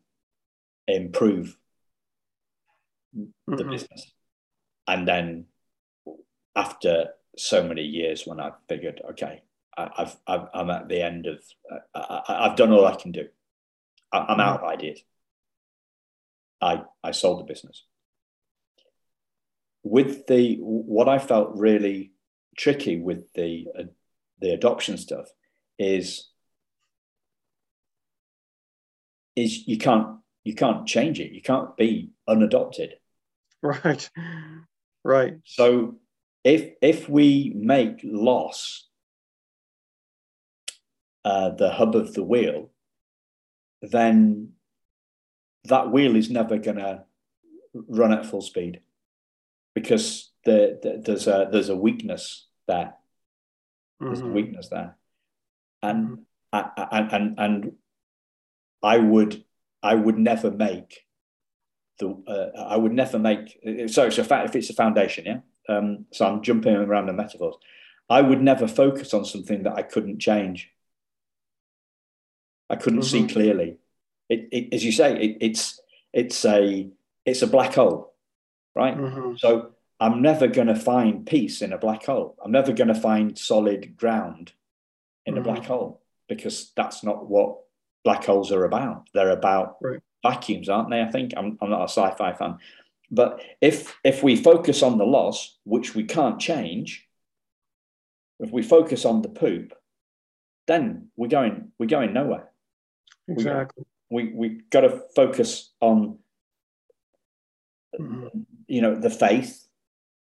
[0.88, 1.58] improve
[3.16, 3.56] mm-hmm.
[3.56, 4.12] the business.
[4.88, 5.46] And then
[6.56, 9.42] after so many years, when I figured, okay,
[9.76, 11.40] I, have i am at the end of,
[11.96, 13.28] I, have done all I can do.
[14.12, 15.02] I, am out of ideas.
[16.62, 17.84] I, I sold the business.
[19.84, 22.12] With the, what I felt really
[22.56, 23.84] tricky with the, uh,
[24.40, 25.28] the adoption stuff
[25.80, 26.30] is
[29.36, 31.32] is you can't you can't change it.
[31.32, 32.96] You can't be unadopted.
[33.62, 34.10] Right.
[35.06, 35.34] Right.
[35.44, 35.96] So
[36.44, 38.88] if if we make loss
[41.26, 42.70] uh, the hub of the wheel,
[43.82, 44.54] then
[45.66, 47.04] that wheel is never going to
[47.74, 48.82] run at full speed
[49.74, 52.94] because the, the, there's a there's a weakness there.
[54.00, 54.32] There's mm-hmm.
[54.32, 54.98] a weakness there,
[55.82, 56.18] and
[56.54, 56.88] mm-hmm.
[56.92, 57.72] and and and
[58.82, 59.46] I would
[59.82, 61.06] I would never make
[62.00, 65.40] the uh, I would never make so it's a fa- if it's a foundation yeah
[65.70, 67.56] um, so I'm jumping around the metaphors
[68.10, 70.70] I would never focus on something that I couldn't change
[72.70, 73.28] I couldn't mm-hmm.
[73.28, 73.78] see clearly
[74.30, 75.80] it, it, as you say it, it's
[76.12, 76.90] it's a
[77.26, 78.14] it's a black hole
[78.76, 79.36] right mm-hmm.
[79.38, 82.96] so I'm never going to find peace in a black hole I'm never going to
[82.96, 84.54] find solid ground
[85.26, 85.42] in mm-hmm.
[85.42, 87.58] a black hole because that's not what
[88.04, 89.08] black holes are about.
[89.14, 90.02] They're about right.
[90.22, 91.02] vacuums, aren't they?
[91.02, 92.58] I think I'm, I'm not a sci-fi fan,
[93.14, 97.08] but if if we focus on the loss, which we can't change,
[98.40, 99.74] if we focus on the poop,
[100.66, 102.50] then we're going we're going nowhere.
[103.28, 103.86] Exactly.
[104.10, 106.18] We we, we got to focus on
[108.00, 108.40] mm-hmm.
[108.68, 109.68] you know the faith,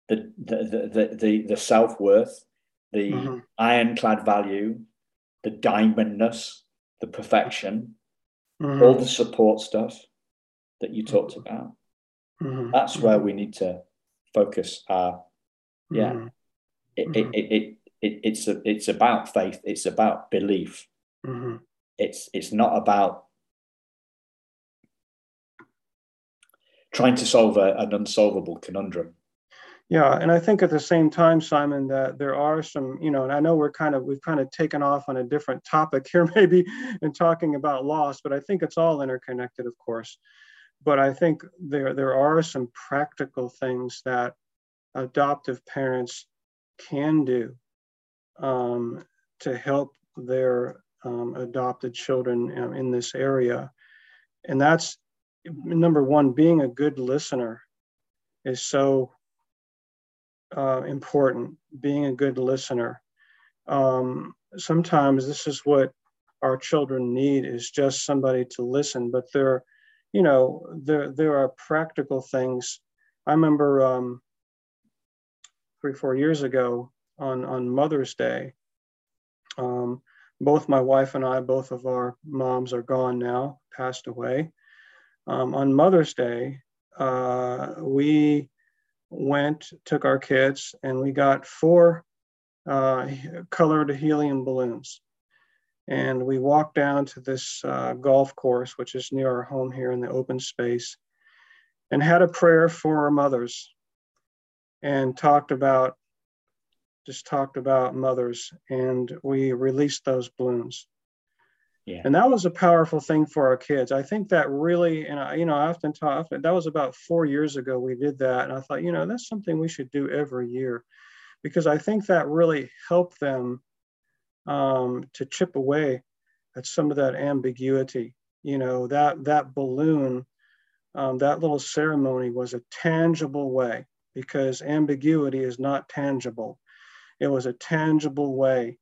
[0.10, 0.58] the the
[0.94, 2.44] the the, the self worth,
[2.92, 3.38] the mm-hmm.
[3.58, 4.82] ironclad value,
[5.44, 6.60] the diamondness,
[7.00, 7.96] the perfection,
[8.62, 8.84] mm-hmm.
[8.84, 9.98] all the support stuff
[10.82, 11.72] that you talked about.
[12.42, 12.72] Mm-hmm.
[12.72, 13.82] That's where we need to
[14.34, 15.24] focus our
[15.92, 16.14] Yeah.
[16.14, 16.28] Mm-hmm.
[16.98, 19.62] It, it, it, it, it, it's, a, it's about faith.
[19.64, 20.88] It's about belief.
[21.26, 21.58] Mm-hmm.
[21.98, 23.26] It's, it's not about
[26.94, 29.14] trying to solve a, an unsolvable conundrum.
[29.90, 33.24] Yeah, and I think at the same time, Simon, that there are some, you know,
[33.24, 36.08] and I know we're kind of we've kind of taken off on a different topic
[36.12, 36.66] here, maybe
[37.02, 40.18] in talking about loss, but I think it's all interconnected, of course.
[40.84, 44.34] But I think there there are some practical things that
[44.96, 46.28] adoptive parents
[46.90, 47.56] can do
[48.40, 49.04] um,
[49.40, 53.72] to help their um, adopted children um, in this area,
[54.48, 54.98] and that's
[55.46, 57.62] number one, being a good listener
[58.46, 59.12] is so
[60.56, 63.02] uh, important, being a good listener.
[63.68, 65.92] Um, sometimes this is what
[66.42, 69.64] our children need is just somebody to listen, but there,
[70.14, 72.80] you know, there, there are practical things.
[73.26, 74.22] I remember um,
[75.82, 78.54] three, four years ago on, on Mother's Day,
[79.58, 80.02] um,
[80.40, 84.52] both my wife and I, both of our moms are gone now, passed away.
[85.28, 86.60] Um, on Mother's Day,
[86.98, 88.50] uh, we
[89.10, 92.04] went, took our kids, and we got four
[92.68, 93.08] uh,
[93.50, 95.02] colored helium balloons.
[95.88, 99.92] And we walked down to this uh, golf course, which is near our home here
[99.92, 100.98] in the open space,
[101.90, 103.74] and had a prayer for our mothers
[104.82, 105.98] and talked about,
[107.06, 108.54] just talked about mothers.
[108.70, 110.88] And we released those balloons.
[111.86, 112.02] Yeah.
[112.06, 113.92] And that was a powerful thing for our kids.
[113.92, 117.26] I think that really, and I, you know, I often talk, that was about four
[117.26, 118.46] years ago we did that.
[118.46, 120.84] And I thought, you know, that's something we should do every year
[121.44, 123.62] because I think that really helped them
[124.48, 126.04] um, to chip away
[126.56, 128.16] at some of that ambiguity.
[128.44, 130.26] You know, that, that balloon,
[130.96, 133.86] um, that little ceremony was a tangible way
[134.16, 136.60] because ambiguity is not tangible.
[137.20, 138.78] It was a tangible way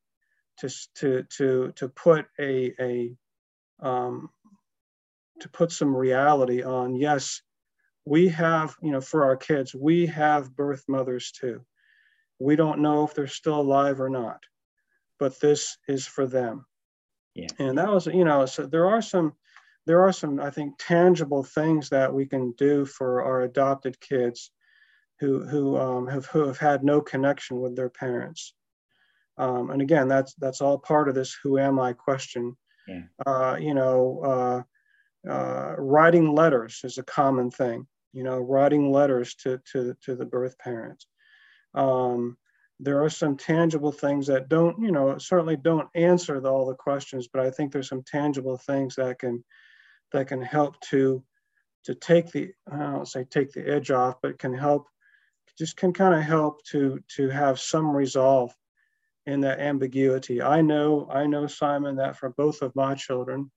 [0.59, 3.15] to to to to put a a
[3.81, 4.29] um,
[5.41, 7.41] to put some reality on yes
[8.05, 11.61] we have you know for our kids we have birth mothers too
[12.39, 14.41] we don't know if they're still alive or not
[15.19, 16.65] but this is for them
[17.35, 17.47] yeah.
[17.59, 19.33] and that was you know so there are some
[19.85, 24.51] there are some i think tangible things that we can do for our adopted kids
[25.19, 28.53] who who um, have who have had no connection with their parents
[29.39, 32.57] um, and again, that's that's all part of this "Who am I?" question.
[32.87, 33.03] Yeah.
[33.25, 34.65] Uh, you know,
[35.25, 37.87] uh, uh, writing letters is a common thing.
[38.11, 41.07] You know, writing letters to to to the birth parents.
[41.73, 42.37] Um,
[42.79, 46.75] there are some tangible things that don't, you know, certainly don't answer the, all the
[46.75, 49.43] questions, but I think there's some tangible things that can
[50.11, 51.23] that can help to
[51.85, 54.87] to take the I don't say take the edge off, but can help
[55.57, 58.53] just can kind of help to to have some resolve
[59.25, 60.41] in that ambiguity.
[60.41, 63.51] I know, I know, Simon, that for both of my children,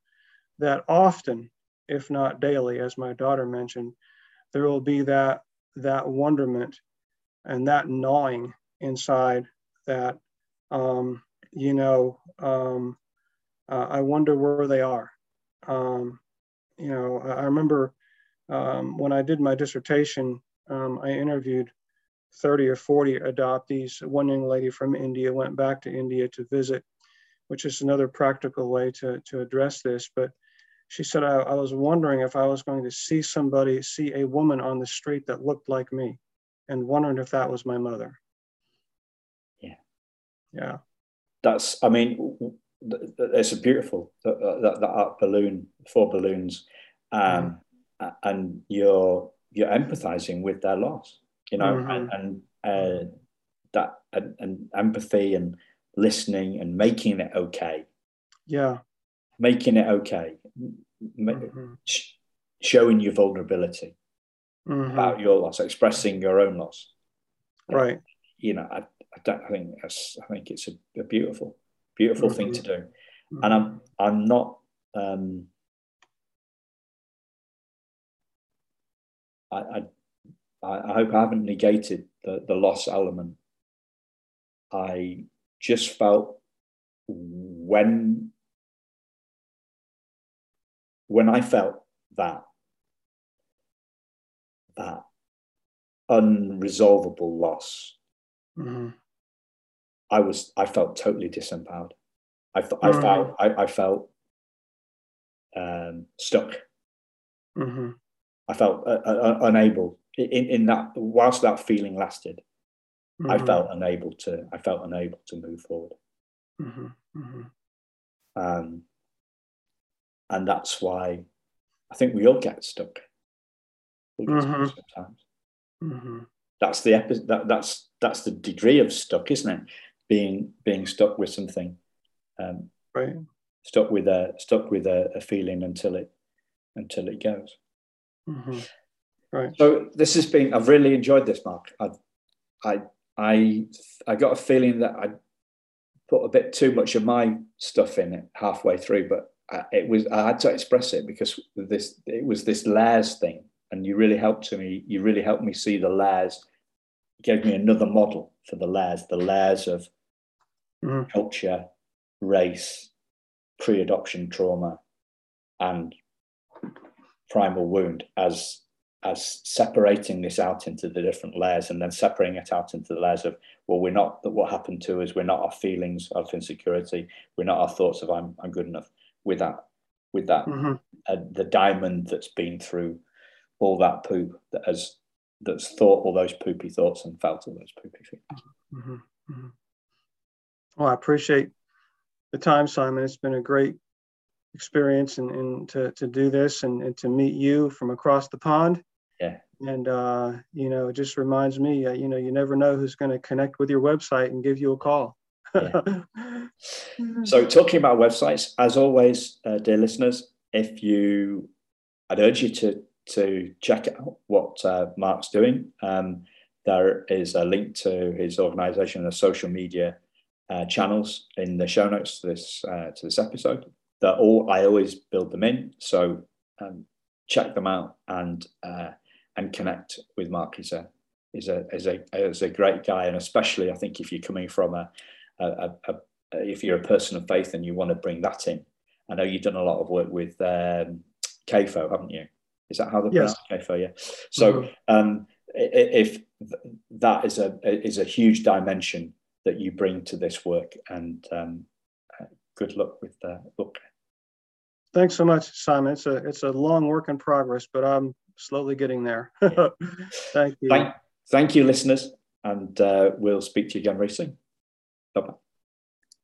[0.58, 1.50] that often,
[1.88, 3.94] if not daily, as my daughter mentioned,
[4.52, 5.42] there will be that
[5.76, 6.78] that wonderment
[7.44, 8.52] and that gnawing
[8.82, 9.46] inside
[9.86, 10.18] that
[10.70, 11.22] um,
[11.52, 12.96] you know um,
[13.68, 15.10] uh, I wonder where they are.
[15.66, 16.20] Um,
[16.78, 17.94] you know, I remember
[18.48, 21.70] um, when I did my dissertation, um, I interviewed
[22.42, 24.02] 30 or 40 adoptees.
[24.02, 26.84] One young lady from India went back to India to visit,
[27.48, 30.10] which is another practical way to, to address this.
[30.14, 30.32] But
[30.88, 34.26] she said, I, I was wondering if I was going to see somebody, see a
[34.26, 36.18] woman on the street that looked like me,
[36.68, 38.18] and wondering if that was my mother.
[40.53, 40.78] Yeah.
[41.42, 42.36] That's, I mean,
[42.80, 46.66] it's a beautiful, that, that, that balloon, four balloons,
[47.11, 47.61] um,
[48.00, 48.14] mm.
[48.22, 51.18] and you're, you're empathizing with their loss
[51.53, 51.90] you know, mm-hmm.
[51.90, 53.05] and, and uh,
[53.74, 55.57] that and, and, empathy and
[55.96, 57.84] listening and making it okay.
[58.46, 58.78] Yeah,
[59.38, 60.38] making it okay,
[61.05, 61.74] mm-hmm.
[62.61, 63.94] showing your vulnerability
[64.66, 64.92] mm-hmm.
[64.92, 66.90] about your loss, expressing your own loss.
[67.70, 68.00] Right.
[68.43, 71.57] You know, I, I don't I think that's I think it's a, a beautiful,
[71.97, 72.84] beautiful thing to do,
[73.43, 74.59] and I'm I'm not.
[74.95, 75.47] Um,
[79.51, 79.82] I, I
[80.62, 83.36] I, I hope I haven't negated the, the loss element.
[84.72, 85.26] I
[85.61, 86.40] just felt
[87.07, 88.32] when
[91.07, 91.84] when I felt
[92.16, 92.43] that
[94.76, 95.05] that
[96.11, 97.99] unresolvable loss,
[98.59, 98.88] mm-hmm.
[100.11, 101.92] I was I felt totally disempowered.
[102.55, 102.86] I, mm-hmm.
[102.86, 104.11] I felt I, I felt
[105.57, 106.55] um, stuck.
[107.59, 107.90] Mm-hmm.
[108.48, 112.42] I felt uh, uh, unable in, in that whilst that feeling lasted
[113.20, 113.30] mm-hmm.
[113.30, 114.46] I felt unable to.
[114.53, 115.96] I felt unable to move forward.
[116.61, 116.86] Mm-hmm.
[117.16, 117.42] mm-hmm.
[118.34, 118.82] Um,
[120.30, 121.24] and that's why
[121.90, 123.00] I think we all get stuck.
[124.20, 124.66] Mm-hmm.
[124.66, 125.18] sometimes.
[125.82, 126.18] Mm-hmm.
[126.62, 129.60] That's the epi- that, that's that's the degree of stuck, isn't it?
[130.08, 131.76] Being being stuck with something,
[132.38, 133.16] um, right?
[133.64, 136.12] Stuck with a stuck with a, a feeling until it
[136.76, 137.56] until it goes.
[138.28, 138.60] Mm-hmm.
[139.32, 139.52] Right.
[139.58, 140.54] So this has been.
[140.54, 141.72] I've really enjoyed this, Mark.
[141.80, 141.90] I,
[142.64, 142.82] I,
[143.16, 143.66] I,
[144.06, 145.06] I got a feeling that I
[146.08, 149.88] put a bit too much of my stuff in it halfway through, but I, it
[149.88, 153.96] was I had to express it because this it was this layers thing, and you
[153.96, 154.84] really helped me.
[154.86, 156.44] You really helped me see the layers.
[157.22, 159.88] Gave me another model for the layers, the layers of
[160.84, 161.10] mm-hmm.
[161.10, 161.66] culture,
[162.20, 162.90] race,
[163.60, 164.78] pre-adoption trauma,
[165.60, 165.94] and
[167.30, 168.58] primal wound as
[169.04, 173.00] as separating this out into the different layers and then separating it out into the
[173.00, 177.08] layers of well we're not what happened to us we're not our feelings of insecurity
[177.36, 178.90] we're not our thoughts of i'm, I'm good enough
[179.24, 179.64] with that
[180.12, 180.74] with that mm-hmm.
[181.06, 182.98] uh, the diamond that's been through
[183.58, 184.96] all that poop that has
[185.43, 188.43] that's thought all those poopy thoughts and felt all those poopy feelings
[188.74, 188.95] mm-hmm.
[189.32, 189.49] Mm-hmm.
[190.76, 191.51] well i appreciate
[192.32, 193.76] the time simon it's been a great
[194.55, 198.38] experience and, and to, to do this and, and to meet you from across the
[198.38, 198.82] pond
[199.22, 199.38] yeah.
[199.61, 202.97] And, uh, you know, it just reminds me, uh, you know, you never know who's
[202.97, 205.16] going to connect with your website and give you a call.
[205.55, 206.01] yeah.
[207.24, 211.49] so, talking about websites, as always, uh, dear listeners, if you,
[212.11, 215.72] I'd urge you to to check out what uh, Mark's doing.
[215.82, 216.24] Um,
[216.64, 219.96] there is a link to his organisation and the social media
[220.50, 223.66] uh, channels in the show notes to this uh, to this episode.
[224.00, 226.22] That all I always build them in, so
[226.61, 226.84] um,
[227.28, 228.90] check them out and uh,
[229.36, 230.57] and connect with Mark.
[230.57, 230.88] He's a
[231.34, 234.48] is a is a is a great guy, and especially I think if you're coming
[234.48, 234.90] from a,
[235.40, 235.94] a, a, a
[236.32, 238.64] if you're a person of faith and you want to bring that in.
[239.11, 241.00] I know you've done a lot of work with um,
[241.46, 242.26] CAFO, haven't you?
[242.72, 243.62] Is that how the yeah.
[243.62, 243.90] for you?
[244.30, 244.94] So mm-hmm.
[244.94, 246.18] um, if
[246.90, 249.12] that is a is a huge dimension
[249.44, 251.64] that you bring to this work, and um,
[252.18, 252.24] uh,
[252.56, 253.78] good luck with the book.
[254.94, 255.92] Thanks so much, Simon.
[255.92, 259.32] It's a it's a long work in progress, but I'm slowly getting there.
[260.32, 260.68] thank you.
[260.70, 260.94] Thank,
[261.30, 262.10] thank you, listeners,
[262.42, 264.38] and uh, we'll speak to you again very soon.
[265.14, 265.41] Bye bye.